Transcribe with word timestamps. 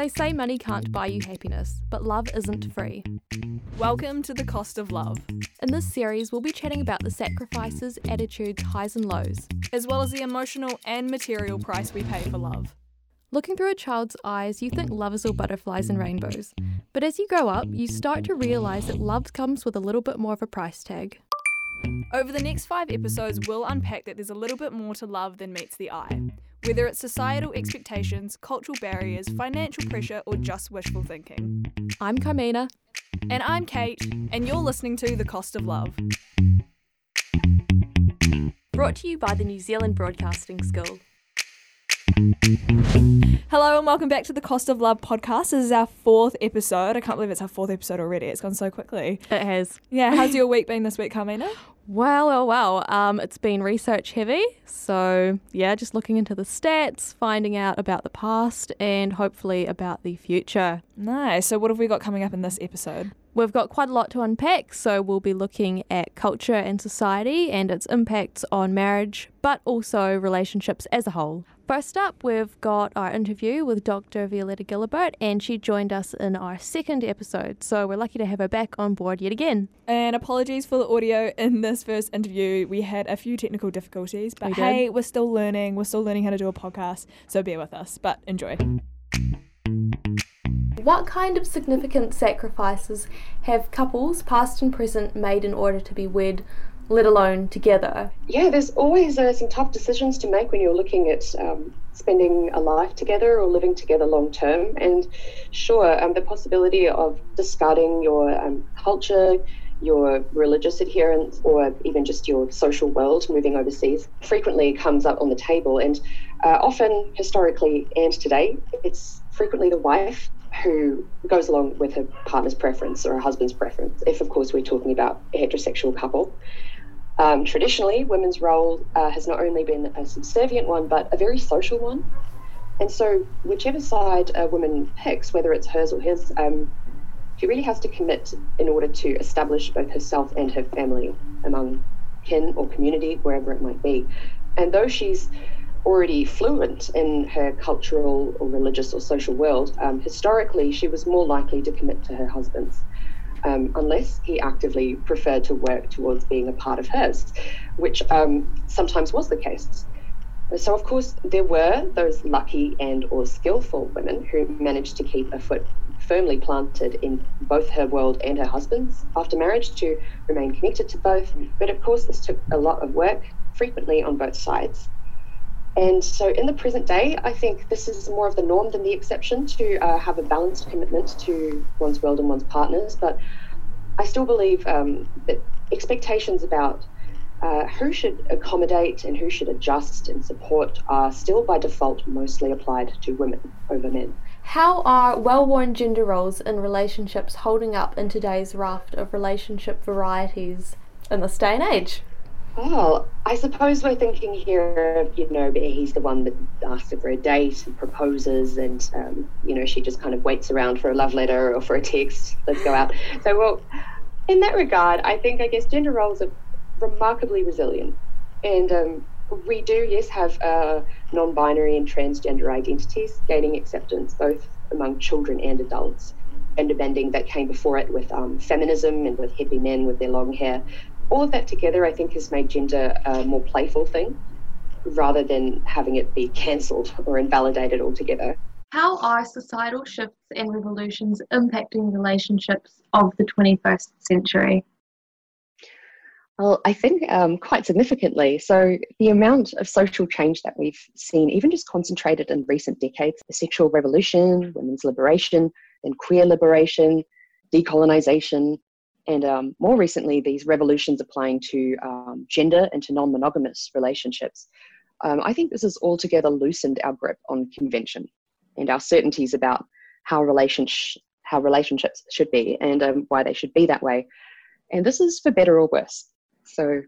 They 0.00 0.08
say 0.08 0.32
money 0.32 0.56
can't 0.56 0.90
buy 0.90 1.08
you 1.08 1.20
happiness, 1.20 1.82
but 1.90 2.02
love 2.02 2.26
isn't 2.34 2.72
free. 2.72 3.04
Welcome 3.76 4.22
to 4.22 4.32
The 4.32 4.44
Cost 4.44 4.78
of 4.78 4.90
Love, 4.90 5.18
In 5.28 5.70
this 5.70 5.92
series, 5.92 6.32
we'll 6.32 6.40
be 6.40 6.52
chatting 6.52 6.80
about 6.80 7.04
the 7.04 7.10
sacrifices, 7.10 7.98
attitudes, 8.08 8.62
highs, 8.62 8.96
and 8.96 9.04
lows. 9.04 9.46
as 9.74 9.86
well 9.86 10.00
as 10.00 10.10
the 10.10 10.22
emotional 10.22 10.80
and 10.86 11.10
material 11.10 11.58
price 11.58 11.92
we 11.92 12.02
pay 12.04 12.22
for 12.22 12.38
love. 12.38 12.74
Looking 13.30 13.56
through 13.56 13.72
a 13.72 13.74
child's 13.74 14.16
eyes, 14.24 14.62
you 14.62 14.70
think 14.70 14.88
love 14.88 15.12
is 15.12 15.26
all 15.26 15.34
butterflies 15.34 15.90
and 15.90 15.98
rainbows. 15.98 16.54
But 16.94 17.04
as 17.04 17.18
you 17.18 17.28
grow 17.28 17.50
up, 17.50 17.66
you 17.68 17.86
start 17.86 18.24
to 18.24 18.34
realise 18.34 18.86
that 18.86 18.96
love 18.96 19.34
comes 19.34 19.66
with 19.66 19.76
a 19.76 19.80
little 19.80 20.00
bit 20.00 20.18
more 20.18 20.32
of 20.32 20.40
a 20.40 20.46
price 20.46 20.82
tag. 20.82 21.18
Over 22.14 22.32
the 22.32 22.42
next 22.42 22.64
five 22.64 22.90
episodes, 22.90 23.46
we'll 23.46 23.66
unpack 23.66 24.06
that 24.06 24.16
there's 24.16 24.30
a 24.30 24.34
little 24.34 24.56
bit 24.56 24.72
more 24.72 24.94
to 24.94 25.04
love 25.04 25.36
than 25.36 25.52
meets 25.52 25.76
the 25.76 25.90
eye. 25.90 26.30
Whether 26.66 26.86
it's 26.86 26.98
societal 26.98 27.52
expectations, 27.54 28.36
cultural 28.36 28.76
barriers, 28.82 29.26
financial 29.28 29.88
pressure, 29.88 30.22
or 30.26 30.36
just 30.36 30.70
wishful 30.70 31.02
thinking. 31.02 31.72
I'm 32.02 32.18
Carmina. 32.18 32.68
And 33.30 33.42
I'm 33.42 33.64
Kate, 33.64 33.98
and 34.30 34.46
you're 34.46 34.56
listening 34.58 34.96
to 34.98 35.16
The 35.16 35.24
Cost 35.24 35.56
of 35.56 35.64
Love. 35.64 35.94
Brought 38.72 38.96
to 38.96 39.08
you 39.08 39.16
by 39.16 39.34
the 39.34 39.44
New 39.44 39.58
Zealand 39.58 39.94
Broadcasting 39.94 40.62
School. 40.62 40.98
Hello, 43.50 43.78
and 43.78 43.86
welcome 43.86 44.10
back 44.10 44.24
to 44.24 44.34
the 44.34 44.42
Cost 44.42 44.68
of 44.68 44.82
Love 44.82 45.00
podcast. 45.00 45.50
This 45.50 45.64
is 45.64 45.72
our 45.72 45.86
fourth 45.86 46.36
episode. 46.42 46.94
I 46.94 47.00
can't 47.00 47.16
believe 47.16 47.30
it's 47.30 47.40
our 47.40 47.48
fourth 47.48 47.70
episode 47.70 48.00
already. 48.00 48.26
It's 48.26 48.42
gone 48.42 48.54
so 48.54 48.70
quickly. 48.70 49.18
It 49.30 49.42
has. 49.42 49.80
Yeah, 49.88 50.14
how's 50.14 50.34
your 50.34 50.46
week 50.46 50.66
been 50.66 50.82
this 50.82 50.98
week, 50.98 51.12
Carmina? 51.12 51.48
Well, 51.90 52.28
well, 52.28 52.46
well. 52.46 52.84
Um, 52.88 53.18
it's 53.18 53.36
been 53.36 53.64
research 53.64 54.12
heavy. 54.12 54.44
So, 54.64 55.40
yeah, 55.50 55.74
just 55.74 55.92
looking 55.92 56.18
into 56.18 56.36
the 56.36 56.44
stats, 56.44 57.14
finding 57.16 57.56
out 57.56 57.80
about 57.80 58.04
the 58.04 58.10
past, 58.10 58.70
and 58.78 59.14
hopefully 59.14 59.66
about 59.66 60.04
the 60.04 60.14
future. 60.14 60.82
Nice. 60.96 61.46
So, 61.46 61.58
what 61.58 61.68
have 61.68 61.80
we 61.80 61.88
got 61.88 62.00
coming 62.00 62.22
up 62.22 62.32
in 62.32 62.42
this 62.42 62.60
episode? 62.60 63.10
We've 63.32 63.52
got 63.52 63.68
quite 63.68 63.88
a 63.88 63.92
lot 63.92 64.10
to 64.10 64.22
unpack, 64.22 64.74
so 64.74 65.00
we'll 65.00 65.20
be 65.20 65.34
looking 65.34 65.84
at 65.88 66.16
culture 66.16 66.54
and 66.54 66.80
society 66.80 67.50
and 67.52 67.70
its 67.70 67.86
impacts 67.86 68.44
on 68.50 68.74
marriage, 68.74 69.30
but 69.40 69.60
also 69.64 70.16
relationships 70.16 70.86
as 70.90 71.06
a 71.06 71.12
whole. 71.12 71.44
First 71.68 71.96
up, 71.96 72.24
we've 72.24 72.60
got 72.60 72.92
our 72.96 73.12
interview 73.12 73.64
with 73.64 73.84
Dr. 73.84 74.26
Violetta 74.26 74.64
Gilbert, 74.64 75.16
and 75.20 75.40
she 75.40 75.56
joined 75.56 75.92
us 75.92 76.12
in 76.14 76.34
our 76.34 76.58
second 76.58 77.04
episode, 77.04 77.62
so 77.62 77.86
we're 77.86 77.96
lucky 77.96 78.18
to 78.18 78.26
have 78.26 78.40
her 78.40 78.48
back 78.48 78.74
on 78.76 78.94
board 78.94 79.20
yet 79.20 79.30
again. 79.30 79.68
And 79.86 80.16
apologies 80.16 80.66
for 80.66 80.78
the 80.78 80.88
audio 80.88 81.32
in 81.38 81.60
this 81.60 81.84
first 81.84 82.12
interview. 82.12 82.66
We 82.66 82.80
had 82.80 83.06
a 83.06 83.16
few 83.16 83.36
technical 83.36 83.70
difficulties, 83.70 84.34
but 84.34 84.48
we 84.48 84.54
hey, 84.54 84.90
we're 84.90 85.02
still 85.02 85.32
learning. 85.32 85.76
We're 85.76 85.84
still 85.84 86.02
learning 86.02 86.24
how 86.24 86.30
to 86.30 86.38
do 86.38 86.48
a 86.48 86.52
podcast, 86.52 87.06
so 87.28 87.44
bear 87.44 87.60
with 87.60 87.72
us. 87.72 87.96
But 87.96 88.18
enjoy. 88.26 88.56
What 90.82 91.06
kind 91.06 91.36
of 91.36 91.46
significant 91.46 92.14
sacrifices 92.14 93.06
have 93.42 93.70
couples, 93.70 94.22
past 94.22 94.62
and 94.62 94.72
present, 94.72 95.14
made 95.14 95.44
in 95.44 95.52
order 95.52 95.78
to 95.80 95.94
be 95.94 96.06
wed, 96.06 96.42
let 96.88 97.04
alone 97.04 97.48
together? 97.48 98.12
yeah, 98.26 98.48
there's 98.48 98.70
always 98.70 99.18
uh, 99.18 99.32
some 99.32 99.48
tough 99.48 99.72
decisions 99.72 100.16
to 100.18 100.30
make 100.30 100.52
when 100.52 100.60
you're 100.60 100.74
looking 100.74 101.10
at 101.10 101.24
um, 101.38 101.74
spending 101.92 102.50
a 102.52 102.60
life 102.60 102.94
together 102.94 103.40
or 103.40 103.46
living 103.46 103.74
together 103.74 104.06
long 104.06 104.30
term. 104.30 104.76
And 104.76 105.06
sure, 105.50 106.02
um, 106.02 106.14
the 106.14 106.22
possibility 106.22 106.88
of 106.88 107.20
discarding 107.36 108.02
your 108.02 108.30
um, 108.40 108.64
culture, 108.76 109.34
your 109.82 110.24
religious 110.32 110.80
adherence, 110.80 111.40
or 111.42 111.74
even 111.84 112.04
just 112.04 112.28
your 112.28 112.50
social 112.52 112.88
world 112.88 113.26
moving 113.28 113.56
overseas 113.56 114.08
frequently 114.22 114.72
comes 114.72 115.04
up 115.04 115.20
on 115.20 115.28
the 115.28 115.36
table. 115.36 115.78
And 115.78 116.00
uh, 116.44 116.58
often, 116.60 117.10
historically 117.14 117.88
and 117.96 118.12
today, 118.12 118.56
it's 118.84 119.20
frequently 119.32 119.70
the 119.70 119.78
wife 119.78 120.30
who 120.62 121.04
goes 121.26 121.48
along 121.48 121.78
with 121.78 121.94
her 121.94 122.04
partner's 122.26 122.54
preference 122.54 123.06
or 123.06 123.14
her 123.14 123.20
husband's 123.20 123.52
preference, 123.52 124.02
if 124.06 124.20
of 124.20 124.28
course 124.28 124.52
we're 124.52 124.62
talking 124.62 124.92
about 124.92 125.22
a 125.34 125.38
heterosexual 125.38 125.96
couple. 125.96 126.36
Um, 127.18 127.44
traditionally, 127.44 128.04
women's 128.04 128.40
role 128.40 128.86
uh, 128.94 129.10
has 129.10 129.28
not 129.28 129.40
only 129.40 129.62
been 129.64 129.92
a 129.96 130.06
subservient 130.06 130.66
one, 130.66 130.88
but 130.88 131.12
a 131.12 131.16
very 131.16 131.38
social 131.38 131.78
one. 131.78 132.02
And 132.80 132.90
so, 132.90 133.26
whichever 133.42 133.78
side 133.78 134.30
a 134.34 134.46
woman 134.46 134.90
picks, 134.96 135.34
whether 135.34 135.52
it's 135.52 135.66
hers 135.66 135.92
or 135.92 136.00
his, 136.00 136.32
um, 136.38 136.68
she 137.36 137.46
really 137.46 137.62
has 137.62 137.78
to 137.80 137.88
commit 137.88 138.32
in 138.58 138.68
order 138.70 138.88
to 138.88 139.08
establish 139.18 139.70
both 139.70 139.90
herself 139.90 140.32
and 140.36 140.50
her 140.52 140.64
family 140.64 141.14
among 141.44 141.84
kin 142.24 142.54
or 142.56 142.68
community, 142.68 143.18
wherever 143.22 143.52
it 143.52 143.60
might 143.60 143.82
be. 143.82 144.08
And 144.56 144.72
though 144.72 144.88
she's 144.88 145.28
already 145.84 146.24
fluent 146.24 146.90
in 146.94 147.28
her 147.28 147.52
cultural 147.52 148.36
or 148.40 148.48
religious 148.48 148.92
or 148.92 149.00
social 149.00 149.34
world, 149.34 149.76
um, 149.82 150.00
historically 150.00 150.72
she 150.72 150.88
was 150.88 151.06
more 151.06 151.26
likely 151.26 151.62
to 151.62 151.72
commit 151.72 152.04
to 152.04 152.14
her 152.14 152.28
husband's 152.28 152.84
um, 153.44 153.70
unless 153.74 154.20
he 154.22 154.40
actively 154.40 154.96
preferred 154.96 155.44
to 155.44 155.54
work 155.54 155.90
towards 155.90 156.24
being 156.24 156.48
a 156.48 156.52
part 156.52 156.78
of 156.78 156.88
hers, 156.88 157.32
which 157.76 158.02
um, 158.10 158.48
sometimes 158.68 159.12
was 159.12 159.28
the 159.28 159.36
case. 159.36 159.86
So, 160.56 160.74
of 160.74 160.82
course, 160.82 161.14
there 161.24 161.44
were 161.44 161.86
those 161.94 162.22
lucky 162.24 162.76
and 162.80 163.04
or 163.10 163.24
skillful 163.24 163.92
women 163.94 164.26
who 164.32 164.48
managed 164.60 164.96
to 164.96 165.04
keep 165.04 165.32
a 165.32 165.38
foot 165.38 165.68
firmly 166.00 166.38
planted 166.38 166.96
in 167.02 167.24
both 167.42 167.70
her 167.70 167.86
world 167.86 168.20
and 168.24 168.36
her 168.38 168.46
husband's 168.46 169.04
after 169.16 169.36
marriage 169.36 169.76
to 169.76 169.96
remain 170.28 170.52
connected 170.54 170.88
to 170.88 170.98
both. 170.98 171.32
But 171.60 171.70
of 171.70 171.80
course, 171.80 172.06
this 172.06 172.20
took 172.20 172.40
a 172.52 172.58
lot 172.58 172.82
of 172.82 172.90
work, 172.90 173.22
frequently 173.52 174.02
on 174.02 174.16
both 174.16 174.36
sides. 174.36 174.88
And 175.76 176.02
so, 176.02 176.28
in 176.28 176.46
the 176.46 176.52
present 176.52 176.86
day, 176.86 177.16
I 177.22 177.32
think 177.32 177.68
this 177.68 177.86
is 177.86 178.08
more 178.08 178.26
of 178.26 178.36
the 178.36 178.42
norm 178.42 178.70
than 178.70 178.82
the 178.82 178.92
exception 178.92 179.46
to 179.46 179.78
uh, 179.78 179.98
have 179.98 180.18
a 180.18 180.22
balanced 180.22 180.68
commitment 180.68 181.16
to 181.20 181.64
one's 181.78 182.02
world 182.02 182.18
and 182.18 182.28
one's 182.28 182.42
partners. 182.44 182.96
But 182.96 183.18
I 183.98 184.04
still 184.04 184.26
believe 184.26 184.66
um, 184.66 185.08
that 185.26 185.40
expectations 185.70 186.42
about 186.42 186.84
uh, 187.42 187.66
who 187.66 187.92
should 187.92 188.26
accommodate 188.30 189.04
and 189.04 189.16
who 189.16 189.30
should 189.30 189.48
adjust 189.48 190.08
and 190.08 190.24
support 190.24 190.80
are 190.88 191.12
still 191.12 191.42
by 191.42 191.58
default 191.58 192.06
mostly 192.06 192.50
applied 192.50 192.92
to 193.02 193.12
women 193.12 193.40
over 193.70 193.90
men. 193.90 194.14
How 194.42 194.82
are 194.82 195.18
well 195.18 195.46
worn 195.46 195.74
gender 195.74 196.04
roles 196.04 196.40
in 196.40 196.60
relationships 196.60 197.36
holding 197.36 197.74
up 197.74 197.96
in 197.96 198.08
today's 198.08 198.54
raft 198.54 198.94
of 198.94 199.12
relationship 199.12 199.84
varieties 199.84 200.76
in 201.10 201.20
this 201.20 201.38
day 201.38 201.54
and 201.54 201.62
age? 201.62 202.02
Oh, 202.56 203.08
I 203.24 203.36
suppose 203.36 203.82
we're 203.82 203.94
thinking 203.94 204.34
here 204.34 204.96
of, 204.98 205.16
you 205.16 205.30
know, 205.30 205.52
he's 205.54 205.92
the 205.94 206.00
one 206.00 206.24
that 206.24 206.34
asks 206.66 206.90
her 206.90 206.98
for 206.98 207.08
a 207.10 207.16
date 207.16 207.66
and 207.66 207.76
proposes, 207.76 208.58
and, 208.58 208.88
um, 208.94 209.28
you 209.42 209.54
know, 209.54 209.64
she 209.66 209.82
just 209.82 210.00
kind 210.00 210.14
of 210.14 210.22
waits 210.22 210.50
around 210.50 210.80
for 210.80 210.90
a 210.90 210.94
love 210.94 211.14
letter 211.14 211.54
or 211.54 211.60
for 211.60 211.76
a 211.76 211.80
text, 211.80 212.36
let's 212.46 212.62
go 212.64 212.74
out. 212.74 212.92
So, 213.22 213.38
well, 213.38 213.62
in 214.28 214.40
that 214.40 214.54
regard, 214.54 215.00
I 215.04 215.18
think, 215.18 215.40
I 215.40 215.48
guess, 215.48 215.66
gender 215.66 215.92
roles 215.92 216.22
are 216.22 216.30
remarkably 216.80 217.44
resilient. 217.44 217.96
And 218.42 218.72
um, 218.72 219.04
we 219.46 219.62
do, 219.62 219.86
yes, 219.88 220.08
have 220.08 220.38
uh, 220.42 220.80
non 221.12 221.34
binary 221.34 221.76
and 221.76 221.88
transgender 221.88 222.52
identities 222.52 223.12
gaining 223.28 223.56
acceptance 223.56 224.14
both 224.14 224.42
among 224.72 224.98
children 224.98 225.40
and 225.40 225.60
adults. 225.60 226.14
Gender 226.56 226.74
bending 226.74 227.12
that 227.12 227.26
came 227.26 227.48
before 227.48 227.78
it 227.78 227.92
with 227.92 228.10
um, 228.12 228.38
feminism 228.38 229.06
and 229.06 229.18
with 229.18 229.32
hippie 229.38 229.60
men 229.62 229.86
with 229.86 229.98
their 229.98 230.10
long 230.10 230.32
hair. 230.32 230.62
All 231.10 231.22
of 231.22 231.32
that 231.32 231.48
together, 231.48 231.84
I 231.84 231.92
think, 231.92 232.12
has 232.14 232.30
made 232.30 232.48
gender 232.48 232.94
a 233.04 233.24
more 233.24 233.42
playful 233.44 233.84
thing 233.86 234.16
rather 234.96 235.22
than 235.22 235.62
having 235.66 235.96
it 235.96 236.14
be 236.14 236.28
cancelled 236.28 236.92
or 237.04 237.18
invalidated 237.18 237.80
altogether. 237.80 238.36
How 238.70 238.98
are 238.98 239.24
societal 239.24 239.84
shifts 239.84 240.14
and 240.36 240.54
revolutions 240.54 241.20
impacting 241.32 241.92
relationships 241.92 242.82
of 242.92 243.10
the 243.18 243.24
21st 243.24 243.88
century? 243.98 244.64
Well, 246.38 246.60
I 246.64 246.72
think 246.72 247.02
um, 247.10 247.36
quite 247.36 247.66
significantly. 247.66 248.38
So, 248.38 248.78
the 248.98 249.10
amount 249.10 249.52
of 249.54 249.68
social 249.68 250.06
change 250.06 250.40
that 250.42 250.54
we've 250.56 250.80
seen, 250.96 251.28
even 251.28 251.50
just 251.50 251.68
concentrated 251.68 252.30
in 252.30 252.46
recent 252.48 252.80
decades 252.80 253.22
the 253.26 253.34
sexual 253.34 253.68
revolution, 253.68 254.52
women's 254.54 254.84
liberation, 254.84 255.50
then 255.84 255.92
queer 255.98 256.24
liberation, 256.24 257.02
decolonization, 257.52 258.56
and 259.10 259.24
um, 259.24 259.56
more 259.58 259.76
recently, 259.76 260.20
these 260.20 260.46
revolutions 260.46 261.00
applying 261.00 261.40
to 261.50 261.76
um, 261.82 262.26
gender 262.28 262.68
and 262.72 262.80
to 262.84 262.92
non 262.92 263.10
monogamous 263.10 263.68
relationships. 263.74 264.46
Um, 265.02 265.20
I 265.24 265.32
think 265.32 265.50
this 265.50 265.62
has 265.62 265.76
altogether 265.82 266.28
loosened 266.28 266.78
our 266.84 266.92
grip 266.92 267.18
on 267.28 267.50
convention 267.50 268.06
and 268.56 268.70
our 268.70 268.78
certainties 268.78 269.34
about 269.34 269.64
how, 270.04 270.22
relationsh- 270.22 270.96
how 271.22 271.40
relationships 271.40 272.04
should 272.12 272.30
be 272.30 272.56
and 272.60 272.84
um, 272.84 273.04
why 273.08 273.24
they 273.24 273.32
should 273.32 273.52
be 273.52 273.66
that 273.66 273.82
way. 273.82 274.06
And 274.70 274.86
this 274.86 275.00
is 275.00 275.18
for 275.18 275.32
better 275.32 275.58
or 275.58 275.68
worse. 275.72 276.06
So, 276.44 276.80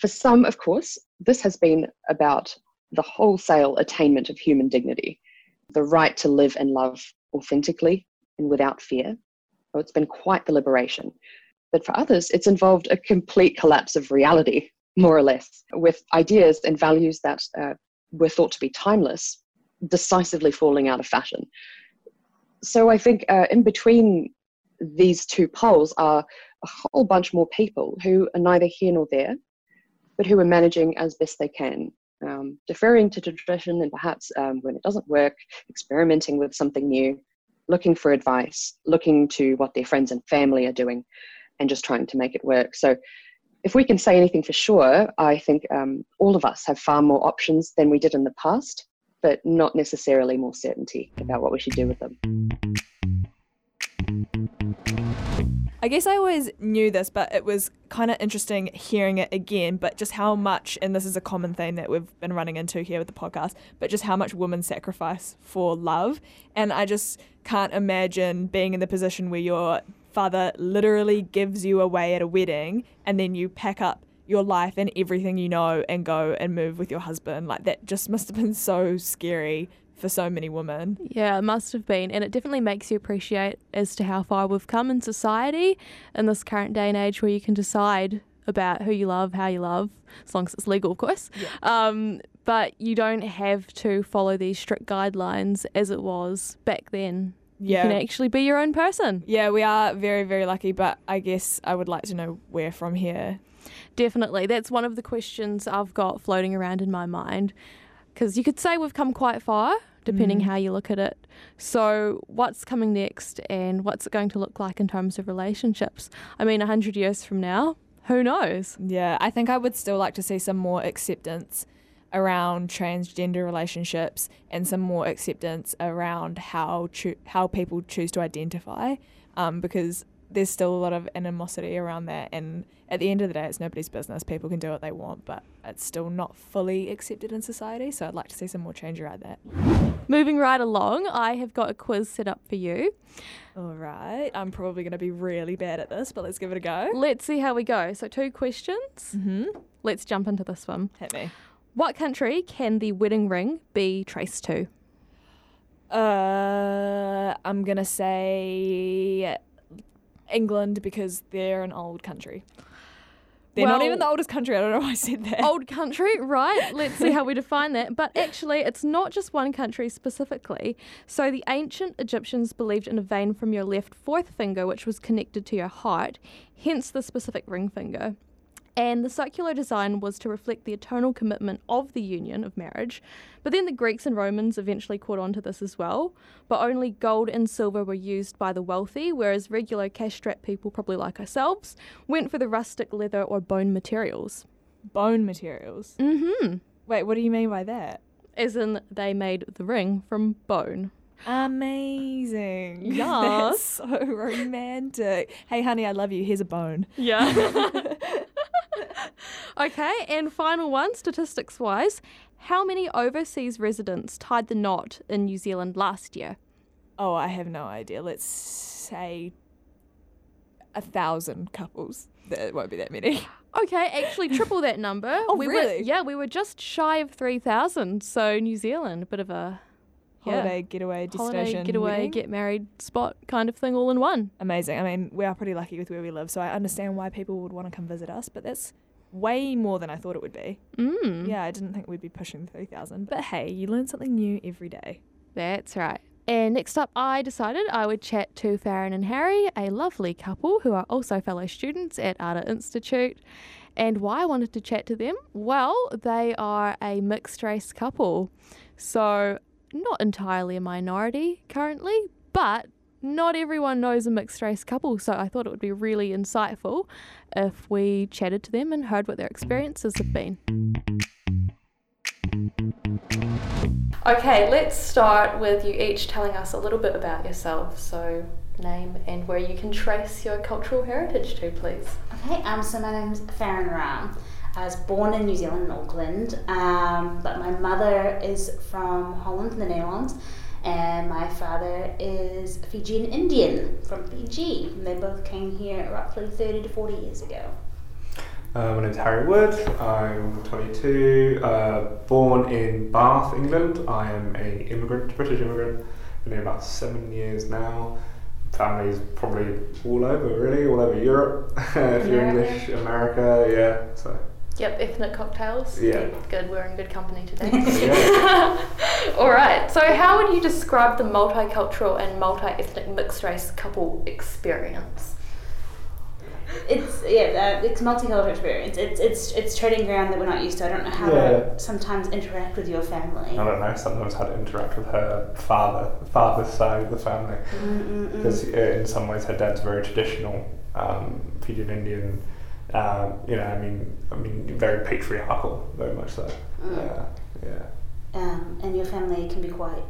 for 0.00 0.08
some, 0.08 0.44
of 0.44 0.58
course, 0.58 0.98
this 1.20 1.40
has 1.42 1.56
been 1.56 1.86
about 2.08 2.52
the 2.90 3.02
wholesale 3.02 3.76
attainment 3.76 4.30
of 4.30 4.38
human 4.38 4.68
dignity, 4.68 5.20
the 5.74 5.84
right 5.84 6.16
to 6.16 6.28
live 6.28 6.56
and 6.58 6.70
love 6.70 7.00
authentically 7.32 8.04
and 8.40 8.50
without 8.50 8.82
fear. 8.82 9.16
Oh, 9.74 9.78
it's 9.78 9.92
been 9.92 10.06
quite 10.06 10.44
the 10.44 10.52
liberation. 10.52 11.12
But 11.72 11.84
for 11.84 11.96
others, 11.96 12.30
it's 12.30 12.46
involved 12.46 12.88
a 12.90 12.96
complete 12.96 13.56
collapse 13.56 13.96
of 13.96 14.10
reality, 14.10 14.68
more 14.96 15.16
or 15.16 15.22
less, 15.22 15.64
with 15.72 16.02
ideas 16.12 16.60
and 16.64 16.78
values 16.78 17.20
that 17.24 17.42
uh, 17.58 17.74
were 18.12 18.28
thought 18.28 18.52
to 18.52 18.60
be 18.60 18.68
timeless 18.70 19.42
decisively 19.88 20.52
falling 20.52 20.88
out 20.88 21.00
of 21.00 21.06
fashion. 21.06 21.44
so 22.62 22.88
I 22.88 22.98
think 22.98 23.24
uh, 23.28 23.46
in 23.50 23.62
between 23.62 24.32
these 24.80 25.26
two 25.26 25.48
poles 25.48 25.92
are 25.96 26.24
a 26.64 26.68
whole 26.68 27.04
bunch 27.04 27.34
more 27.34 27.48
people 27.48 27.96
who 28.02 28.28
are 28.34 28.40
neither 28.40 28.66
here 28.68 28.92
nor 28.92 29.08
there, 29.10 29.34
but 30.16 30.26
who 30.26 30.38
are 30.38 30.44
managing 30.44 30.96
as 30.98 31.16
best 31.16 31.38
they 31.38 31.48
can, 31.48 31.90
um, 32.26 32.58
deferring 32.68 33.10
to 33.10 33.20
tradition 33.20 33.82
and 33.82 33.90
perhaps 33.90 34.30
um, 34.36 34.60
when 34.62 34.76
it 34.76 34.82
doesn't 34.82 35.06
work, 35.08 35.34
experimenting 35.68 36.38
with 36.38 36.54
something 36.54 36.88
new, 36.88 37.20
looking 37.68 37.94
for 37.94 38.12
advice, 38.12 38.78
looking 38.86 39.26
to 39.28 39.54
what 39.54 39.74
their 39.74 39.84
friends 39.84 40.12
and 40.12 40.22
family 40.28 40.66
are 40.66 40.72
doing, 40.72 41.04
and 41.62 41.70
just 41.70 41.84
trying 41.84 42.06
to 42.08 42.18
make 42.18 42.34
it 42.34 42.44
work. 42.44 42.74
So, 42.74 42.96
if 43.64 43.76
we 43.76 43.84
can 43.84 43.96
say 43.96 44.16
anything 44.16 44.42
for 44.42 44.52
sure, 44.52 45.08
I 45.18 45.38
think 45.38 45.64
um, 45.70 46.04
all 46.18 46.34
of 46.34 46.44
us 46.44 46.64
have 46.66 46.80
far 46.80 47.00
more 47.00 47.24
options 47.24 47.72
than 47.76 47.90
we 47.90 48.00
did 48.00 48.12
in 48.12 48.24
the 48.24 48.32
past, 48.32 48.86
but 49.22 49.40
not 49.44 49.76
necessarily 49.76 50.36
more 50.36 50.52
certainty 50.52 51.12
about 51.20 51.42
what 51.42 51.52
we 51.52 51.60
should 51.60 51.74
do 51.74 51.86
with 51.86 52.00
them. 52.00 52.18
I 55.84 55.88
guess 55.88 56.06
I 56.08 56.16
always 56.16 56.50
knew 56.58 56.90
this, 56.90 57.08
but 57.08 57.32
it 57.32 57.44
was 57.44 57.70
kind 57.88 58.10
of 58.10 58.16
interesting 58.18 58.70
hearing 58.72 59.18
it 59.18 59.28
again. 59.32 59.76
But 59.76 59.96
just 59.96 60.12
how 60.12 60.34
much, 60.34 60.76
and 60.82 60.94
this 60.94 61.04
is 61.04 61.16
a 61.16 61.20
common 61.20 61.54
theme 61.54 61.76
that 61.76 61.88
we've 61.88 62.20
been 62.20 62.32
running 62.32 62.56
into 62.56 62.82
here 62.82 62.98
with 62.98 63.08
the 63.08 63.14
podcast, 63.14 63.54
but 63.78 63.90
just 63.90 64.04
how 64.04 64.16
much 64.16 64.34
women 64.34 64.62
sacrifice 64.62 65.36
for 65.40 65.76
love. 65.76 66.20
And 66.56 66.72
I 66.72 66.84
just 66.84 67.20
can't 67.44 67.72
imagine 67.72 68.46
being 68.46 68.74
in 68.74 68.80
the 68.80 68.86
position 68.88 69.30
where 69.30 69.40
your 69.40 69.82
father 70.12 70.52
literally 70.58 71.22
gives 71.22 71.64
you 71.64 71.80
away 71.80 72.14
at 72.14 72.22
a 72.22 72.26
wedding 72.26 72.84
and 73.04 73.18
then 73.18 73.34
you 73.34 73.48
pack 73.48 73.80
up 73.80 74.04
your 74.26 74.42
life 74.42 74.74
and 74.76 74.90
everything 74.96 75.38
you 75.38 75.48
know 75.48 75.84
and 75.88 76.04
go 76.04 76.36
and 76.38 76.54
move 76.54 76.78
with 76.78 76.90
your 76.90 77.00
husband. 77.00 77.48
Like 77.48 77.64
that 77.64 77.84
just 77.84 78.08
must 78.08 78.28
have 78.28 78.36
been 78.36 78.54
so 78.54 78.96
scary 78.96 79.68
for 79.96 80.08
so 80.08 80.28
many 80.28 80.48
women. 80.48 80.98
Yeah, 81.00 81.38
it 81.38 81.42
must 81.42 81.72
have 81.72 81.86
been. 81.86 82.10
And 82.10 82.24
it 82.24 82.30
definitely 82.30 82.60
makes 82.60 82.90
you 82.90 82.96
appreciate 82.96 83.58
as 83.72 83.94
to 83.96 84.04
how 84.04 84.22
far 84.22 84.46
we've 84.46 84.66
come 84.66 84.90
in 84.90 85.00
society 85.00 85.78
in 86.14 86.26
this 86.26 86.42
current 86.42 86.72
day 86.72 86.88
and 86.88 86.96
age 86.96 87.22
where 87.22 87.30
you 87.30 87.40
can 87.40 87.54
decide 87.54 88.20
about 88.46 88.82
who 88.82 88.90
you 88.90 89.06
love, 89.06 89.34
how 89.34 89.46
you 89.46 89.60
love, 89.60 89.90
as 90.26 90.34
long 90.34 90.46
as 90.46 90.54
it's 90.54 90.66
legal, 90.66 90.92
of 90.92 90.98
course. 90.98 91.30
Yeah. 91.40 91.48
Um, 91.62 92.20
but 92.44 92.74
you 92.80 92.96
don't 92.96 93.22
have 93.22 93.68
to 93.68 94.02
follow 94.02 94.36
these 94.36 94.58
strict 94.58 94.86
guidelines 94.86 95.64
as 95.74 95.90
it 95.90 96.02
was 96.02 96.56
back 96.64 96.90
then. 96.90 97.34
Yeah. 97.62 97.84
You 97.84 97.90
can 97.90 98.02
actually 98.02 98.28
be 98.28 98.42
your 98.42 98.58
own 98.58 98.72
person. 98.72 99.22
Yeah, 99.26 99.50
we 99.50 99.62
are 99.62 99.94
very, 99.94 100.24
very 100.24 100.46
lucky, 100.46 100.72
but 100.72 100.98
I 101.06 101.20
guess 101.20 101.60
I 101.64 101.74
would 101.74 101.88
like 101.88 102.02
to 102.04 102.14
know 102.14 102.38
where 102.50 102.72
from 102.72 102.94
here. 102.94 103.38
Definitely. 103.96 104.46
That's 104.46 104.70
one 104.70 104.84
of 104.84 104.96
the 104.96 105.02
questions 105.02 105.66
I've 105.68 105.94
got 105.94 106.20
floating 106.20 106.54
around 106.54 106.82
in 106.82 106.90
my 106.90 107.06
mind. 107.06 107.52
Because 108.12 108.36
you 108.36 108.44
could 108.44 108.58
say 108.58 108.76
we've 108.76 108.92
come 108.94 109.12
quite 109.12 109.42
far, 109.42 109.74
depending 110.04 110.40
Mm. 110.40 110.44
how 110.44 110.56
you 110.56 110.72
look 110.72 110.90
at 110.90 110.98
it. 110.98 111.16
So, 111.56 112.22
what's 112.26 112.64
coming 112.64 112.92
next 112.92 113.40
and 113.48 113.84
what's 113.84 114.06
it 114.06 114.12
going 114.12 114.28
to 114.30 114.38
look 114.38 114.58
like 114.58 114.80
in 114.80 114.88
terms 114.88 115.18
of 115.18 115.28
relationships? 115.28 116.10
I 116.38 116.44
mean, 116.44 116.60
100 116.60 116.96
years 116.96 117.24
from 117.24 117.40
now, 117.40 117.76
who 118.04 118.22
knows? 118.22 118.76
Yeah, 118.84 119.16
I 119.20 119.30
think 119.30 119.48
I 119.48 119.56
would 119.56 119.76
still 119.76 119.96
like 119.96 120.14
to 120.14 120.22
see 120.22 120.38
some 120.38 120.56
more 120.56 120.82
acceptance 120.82 121.66
around 122.12 122.68
transgender 122.68 123.44
relationships 123.44 124.28
and 124.50 124.66
some 124.66 124.80
more 124.80 125.06
acceptance 125.06 125.74
around 125.80 126.38
how 126.38 126.88
choo- 126.92 127.16
how 127.26 127.46
people 127.46 127.82
choose 127.82 128.10
to 128.12 128.20
identify, 128.20 128.96
um, 129.36 129.60
because 129.60 130.04
there's 130.30 130.50
still 130.50 130.74
a 130.74 130.76
lot 130.76 130.92
of 130.92 131.08
animosity 131.14 131.76
around 131.76 132.06
that. 132.06 132.28
And 132.32 132.64
at 132.88 133.00
the 133.00 133.10
end 133.10 133.22
of 133.22 133.28
the 133.28 133.34
day, 133.34 133.44
it's 133.44 133.60
nobody's 133.60 133.88
business. 133.88 134.22
People 134.22 134.48
can 134.48 134.58
do 134.58 134.70
what 134.70 134.80
they 134.80 134.92
want, 134.92 135.24
but 135.24 135.42
it's 135.64 135.84
still 135.84 136.10
not 136.10 136.36
fully 136.36 136.90
accepted 136.90 137.32
in 137.32 137.42
society. 137.42 137.90
So 137.90 138.06
I'd 138.06 138.14
like 138.14 138.28
to 138.28 138.36
see 138.36 138.46
some 138.46 138.60
more 138.60 138.72
change 138.72 139.00
around 139.00 139.22
that. 139.22 139.38
Moving 140.08 140.38
right 140.38 140.60
along, 140.60 141.06
I 141.08 141.36
have 141.36 141.54
got 141.54 141.70
a 141.70 141.74
quiz 141.74 142.08
set 142.08 142.28
up 142.28 142.40
for 142.48 142.56
you. 142.56 142.94
All 143.56 143.74
right, 143.74 144.30
I'm 144.34 144.50
probably 144.50 144.82
going 144.82 144.92
to 144.92 144.98
be 144.98 145.10
really 145.10 145.56
bad 145.56 145.80
at 145.80 145.90
this, 145.90 146.12
but 146.12 146.24
let's 146.24 146.38
give 146.38 146.50
it 146.50 146.56
a 146.56 146.60
go. 146.60 146.90
Let's 146.94 147.24
see 147.24 147.38
how 147.38 147.54
we 147.54 147.64
go. 147.64 147.92
So, 147.92 148.08
two 148.08 148.30
questions. 148.30 148.78
Mm-hmm. 149.14 149.44
Let's 149.82 150.04
jump 150.04 150.26
into 150.26 150.44
this 150.44 150.66
one. 150.66 150.90
Hit 150.98 151.12
me. 151.12 151.30
What 151.74 151.96
country 151.96 152.42
can 152.42 152.78
the 152.80 152.92
wedding 152.92 153.28
ring 153.28 153.60
be 153.72 154.04
traced 154.04 154.44
to? 154.44 154.66
Uh, 155.90 157.34
I'm 157.44 157.64
gonna 157.64 157.84
say 157.84 159.36
England 160.32 160.82
because 160.82 161.22
they're 161.30 161.62
an 161.62 161.72
old 161.72 162.02
country. 162.02 162.44
They're 163.54 163.66
not 163.66 163.82
even 163.82 163.98
the 163.98 164.08
oldest 164.08 164.30
country. 164.30 164.56
I 164.56 164.60
don't 164.60 164.70
know 164.70 164.78
why 164.80 164.92
I 164.92 164.94
said 164.94 165.24
that. 165.26 165.40
Old 165.44 165.66
country, 165.66 166.18
right? 166.18 166.72
Let's 166.72 166.94
see 166.94 167.10
how 167.10 167.22
we 167.22 167.34
define 167.42 167.74
that. 167.74 167.94
But 167.94 168.16
actually, 168.16 168.60
it's 168.60 168.82
not 168.82 169.12
just 169.12 169.34
one 169.34 169.52
country 169.52 169.90
specifically. 169.90 170.74
So, 171.06 171.30
the 171.30 171.44
ancient 171.46 171.96
Egyptians 171.98 172.54
believed 172.54 172.88
in 172.88 172.98
a 172.98 173.02
vein 173.02 173.34
from 173.34 173.52
your 173.52 173.64
left 173.64 173.94
fourth 173.94 174.30
finger, 174.30 174.66
which 174.66 174.86
was 174.86 174.98
connected 174.98 175.44
to 175.44 175.56
your 175.56 175.68
heart, 175.68 176.18
hence 176.56 176.90
the 176.90 177.02
specific 177.02 177.44
ring 177.46 177.68
finger. 177.68 178.16
And 178.76 179.04
the 179.04 179.10
circular 179.10 179.52
design 179.52 180.00
was 180.00 180.18
to 180.20 180.30
reflect 180.30 180.64
the 180.64 180.72
eternal 180.72 181.12
commitment 181.12 181.60
of 181.68 181.92
the 181.92 182.00
union 182.00 182.42
of 182.42 182.56
marriage. 182.56 183.02
But 183.42 183.52
then 183.52 183.66
the 183.66 183.72
Greeks 183.72 184.06
and 184.06 184.16
Romans 184.16 184.56
eventually 184.56 184.96
caught 184.96 185.18
on 185.18 185.34
to 185.34 185.42
this 185.42 185.60
as 185.60 185.78
well. 185.78 186.14
But 186.48 186.62
only 186.62 186.90
gold 186.90 187.28
and 187.28 187.50
silver 187.50 187.84
were 187.84 187.92
used 187.92 188.38
by 188.38 188.52
the 188.52 188.62
wealthy, 188.62 189.12
whereas 189.12 189.50
regular 189.50 189.90
cash 189.90 190.14
strapped 190.14 190.42
people, 190.42 190.70
probably 190.70 190.96
like 190.96 191.20
ourselves, 191.20 191.76
went 192.06 192.30
for 192.30 192.38
the 192.38 192.48
rustic 192.48 192.92
leather 192.94 193.22
or 193.22 193.40
bone 193.40 193.74
materials. 193.74 194.46
Bone 194.92 195.26
materials. 195.26 195.94
Mm 195.98 196.32
hmm. 196.40 196.54
Wait, 196.86 197.02
what 197.02 197.14
do 197.14 197.20
you 197.20 197.30
mean 197.30 197.50
by 197.50 197.64
that? 197.64 198.00
As 198.36 198.56
in, 198.56 198.80
they 198.90 199.12
made 199.12 199.44
the 199.54 199.64
ring 199.64 200.02
from 200.08 200.36
bone. 200.46 200.90
Amazing. 201.26 202.80
Yes. 202.92 203.78
That's 203.78 204.00
so 204.00 204.06
romantic. 204.06 205.32
Hey, 205.48 205.62
honey, 205.62 205.86
I 205.86 205.92
love 205.92 206.12
you. 206.12 206.24
Here's 206.24 206.40
a 206.40 206.44
bone. 206.44 206.86
Yeah. 206.96 207.22
okay, 209.58 209.92
and 210.08 210.32
final 210.32 210.70
one, 210.70 210.94
statistics 210.94 211.58
wise, 211.60 212.00
how 212.36 212.64
many 212.64 212.88
overseas 212.90 213.60
residents 213.60 214.18
tied 214.18 214.48
the 214.48 214.54
knot 214.54 215.00
in 215.08 215.24
New 215.26 215.38
Zealand 215.38 215.76
last 215.76 216.16
year? 216.16 216.36
Oh, 216.98 217.14
I 217.14 217.28
have 217.28 217.46
no 217.46 217.64
idea. 217.64 218.02
Let's 218.02 218.24
say 218.24 219.32
a 220.74 220.80
thousand 220.80 221.52
couples. 221.52 222.08
There 222.28 222.52
won't 222.52 222.70
be 222.70 222.76
that 222.76 222.90
many. 222.90 223.26
Okay, 223.54 224.02
actually 224.02 224.30
triple 224.30 224.62
that 224.62 224.78
number. 224.78 225.14
Oh, 225.28 225.36
we 225.36 225.46
Were, 225.46 225.52
really? 225.52 225.82
yeah, 225.82 226.00
we 226.00 226.14
were 226.14 226.26
just 226.26 226.60
shy 226.60 226.96
of 226.98 227.10
3,000. 227.10 228.02
So 228.02 228.38
New 228.38 228.56
Zealand, 228.56 229.02
a 229.02 229.06
bit 229.06 229.20
of 229.20 229.28
a 229.28 229.60
yeah, 230.24 230.32
Holiday 230.32 230.62
getaway 230.62 231.08
holiday 231.14 231.38
destination. 231.38 231.64
getaway, 231.66 231.90
wedding. 231.90 232.10
get 232.12 232.30
married 232.30 232.66
spot 232.80 233.16
kind 233.26 233.48
of 233.48 233.56
thing 233.56 233.74
all 233.76 233.90
in 233.90 234.00
one. 234.00 234.30
amazing. 234.40 234.78
I 234.78 234.82
mean, 234.84 235.10
we 235.12 235.24
are 235.24 235.34
pretty 235.34 235.52
lucky 235.54 235.78
with 235.78 235.90
where 235.90 236.00
we 236.00 236.10
live, 236.10 236.30
so 236.30 236.40
I 236.40 236.52
understand 236.52 236.96
why 236.96 237.10
people 237.10 237.40
would 237.40 237.52
want 237.52 237.66
to 237.66 237.70
come 237.76 237.86
visit 237.86 238.08
us, 238.08 238.28
but 238.28 238.42
that's 238.42 238.72
way 239.12 239.54
more 239.54 239.78
than 239.78 239.90
I 239.90 239.96
thought 239.96 240.16
it 240.16 240.22
would 240.22 240.32
be. 240.32 240.58
Mm. 240.76 241.28
Yeah, 241.28 241.44
I 241.44 241.50
didn't 241.50 241.72
think 241.72 241.86
we'd 241.86 242.00
be 242.00 242.08
pushing 242.08 242.46
3,000. 242.46 243.08
But 243.08 243.20
hey, 243.20 243.50
you 243.50 243.66
learn 243.66 243.86
something 243.86 244.14
new 244.14 244.40
every 244.42 244.68
day. 244.68 245.00
That's 245.34 245.76
right. 245.76 246.00
And 246.26 246.54
next 246.54 246.78
up, 246.78 246.90
I 246.94 247.22
decided 247.22 247.62
I 247.70 247.86
would 247.86 248.00
chat 248.00 248.34
to 248.36 248.56
Farron 248.56 248.92
and 248.92 249.04
Harry, 249.04 249.48
a 249.56 249.70
lovely 249.70 250.14
couple 250.14 250.60
who 250.60 250.72
are 250.72 250.86
also 250.88 251.20
fellow 251.20 251.46
students 251.46 251.98
at 251.98 252.16
Ara 252.20 252.44
Institute. 252.46 253.18
And 253.76 253.98
why 253.98 254.22
I 254.22 254.26
wanted 254.26 254.52
to 254.52 254.60
chat 254.60 254.86
to 254.86 254.96
them? 254.96 255.16
Well, 255.32 255.74
they 256.02 256.34
are 256.36 256.76
a 256.80 257.00
mixed 257.00 257.42
race 257.42 257.72
couple. 257.72 258.30
So, 258.76 259.38
not 259.72 260.00
entirely 260.00 260.56
a 260.56 260.60
minority 260.60 261.42
currently, 261.48 261.98
but 262.32 262.66
not 263.02 263.36
everyone 263.36 263.80
knows 263.80 264.06
a 264.06 264.10
mixed 264.10 264.40
race 264.42 264.64
couple. 264.64 264.98
So, 264.98 265.12
I 265.12 265.28
thought 265.28 265.46
it 265.46 265.50
would 265.50 265.60
be 265.60 265.72
really 265.72 266.10
insightful 266.10 266.86
if 267.34 267.68
we 267.70 268.06
chatted 268.06 268.42
to 268.44 268.52
them 268.52 268.72
and 268.72 268.86
heard 268.86 269.08
what 269.08 269.16
their 269.16 269.26
experiences 269.26 269.94
have 269.96 270.12
been. 270.12 270.38
Okay, 274.04 274.50
let's 274.50 274.76
start 274.76 275.38
with 275.38 275.64
you 275.64 275.72
each 275.72 276.08
telling 276.08 276.32
us 276.32 276.54
a 276.54 276.58
little 276.58 276.78
bit 276.78 276.96
about 276.96 277.24
yourself. 277.24 277.78
So, 277.78 278.24
name 278.58 278.96
and 279.06 279.26
where 279.26 279.38
you 279.38 279.56
can 279.56 279.70
trace 279.70 280.24
your 280.24 280.38
cultural 280.38 280.82
heritage 280.82 281.36
to, 281.36 281.50
please. 281.52 281.88
Okay, 282.14 282.42
um, 282.42 282.62
so 282.62 282.80
my 282.80 282.92
name's 282.92 283.20
Farron 283.38 283.68
Ram. 283.68 284.16
I 284.54 284.64
was 284.64 284.76
born 284.76 285.14
in 285.14 285.24
New 285.26 285.36
Zealand, 285.36 285.64
in 285.64 285.70
Auckland, 285.70 286.38
um, 286.48 287.20
but 287.22 287.38
my 287.38 287.50
mother 287.52 288.20
is 288.22 288.50
from 288.70 289.14
Holland, 289.14 289.52
the 289.52 289.64
Netherlands, 289.64 290.14
and 290.64 291.08
my 291.08 291.28
father 291.28 291.94
is 291.98 292.58
Fijian 292.70 293.06
Indian 293.06 293.78
from 293.82 294.04
Fiji. 294.04 294.66
And 294.66 294.86
they 294.86 294.94
both 294.94 295.24
came 295.24 295.56
here 295.56 295.88
roughly 295.92 296.28
30 296.28 296.62
to 296.62 296.68
40 296.68 296.94
years 296.94 297.22
ago. 297.22 297.50
Uh, 298.54 298.74
my 298.74 298.82
name's 298.82 298.96
Harry 298.96 299.26
Wood. 299.26 299.54
I'm 299.78 300.42
22. 300.44 301.40
Uh, 301.42 301.80
born 302.06 302.52
in 302.52 302.92
Bath, 302.92 303.34
England. 303.34 303.88
I 303.88 304.12
am 304.12 304.36
a 304.36 304.66
immigrant, 304.68 305.16
British 305.16 305.40
immigrant. 305.40 305.86
Been 306.24 306.34
here 306.34 306.42
about 306.42 306.62
seven 306.62 307.10
years 307.12 307.48
now. 307.48 307.98
Family's 308.52 309.00
probably 309.14 309.58
all 309.86 310.04
over, 310.04 310.38
really, 310.38 310.66
all 310.66 310.80
over 310.80 311.02
Europe. 311.02 311.54
if 311.56 312.06
you're. 312.06 312.26
English, 312.26 312.68
America, 312.68 313.46
yeah. 313.50 313.94
So 313.94 314.18
Yep, 314.58 314.76
ethnic 314.80 315.12
cocktails. 315.14 315.80
Yeah. 315.80 316.08
Good, 316.28 316.50
we're 316.50 316.62
in 316.64 316.76
good 316.76 316.90
company 316.90 317.24
today. 317.26 317.50
yeah. 317.86 318.58
All 319.18 319.30
right. 319.30 319.70
So, 319.70 319.80
how 319.80 320.22
would 320.22 320.34
you 320.34 320.40
describe 320.42 320.98
the 320.98 321.04
multicultural 321.04 321.98
and 322.00 322.20
multi-ethnic 322.20 322.88
mixed 322.88 323.22
race 323.22 323.50
couple 323.52 324.02
experience? 324.06 325.14
It's 326.68 327.02
yeah, 327.06 327.60
uh, 327.62 327.66
it's 327.66 327.80
multicultural 327.80 328.28
experience. 328.28 328.76
It's 328.76 329.00
it's 329.00 329.32
it's 329.32 329.56
trading 329.56 329.86
ground 329.86 330.12
that 330.12 330.18
we're 330.18 330.26
not 330.26 330.44
used 330.44 330.58
to. 330.58 330.66
I 330.66 330.68
don't 330.68 330.84
know 330.84 330.90
how 330.90 331.10
Yeah. 331.10 331.30
to 331.30 331.58
sometimes 331.58 332.08
interact 332.08 332.56
with 332.58 332.68
your 332.68 332.82
family. 332.82 333.38
I 333.38 333.44
don't 333.44 333.58
know. 333.58 333.74
Sometimes 333.74 334.12
how 334.12 334.24
to 334.24 334.34
interact 334.34 334.76
with 334.76 334.86
her 334.88 335.32
father, 335.34 335.90
father's 336.12 336.52
side 336.52 336.84
of 336.84 336.90
the 336.90 336.98
family, 336.98 337.38
because 338.12 338.44
in 338.44 338.86
some 338.86 339.08
ways 339.08 339.24
her 339.24 339.36
dad's 339.36 339.62
very 339.62 339.82
traditional, 339.82 340.46
um, 340.74 341.22
Fijian 341.40 341.70
Indian. 341.70 342.20
Um, 342.74 343.18
you 343.28 343.36
know, 343.36 343.44
I 343.44 343.58
mean, 343.58 343.96
I 344.10 344.16
mean, 344.16 344.58
very 344.58 344.84
patriarchal, 344.86 345.68
very 345.76 345.94
much 345.94 346.10
so. 346.10 346.30
Mm. 346.64 346.76
Yeah, 346.76 347.04
yeah, 348.14 348.20
um, 348.20 348.58
and 348.62 348.74
your 348.74 348.86
family 348.86 349.28
can 349.28 349.42
be 349.42 349.48
quite 349.48 349.82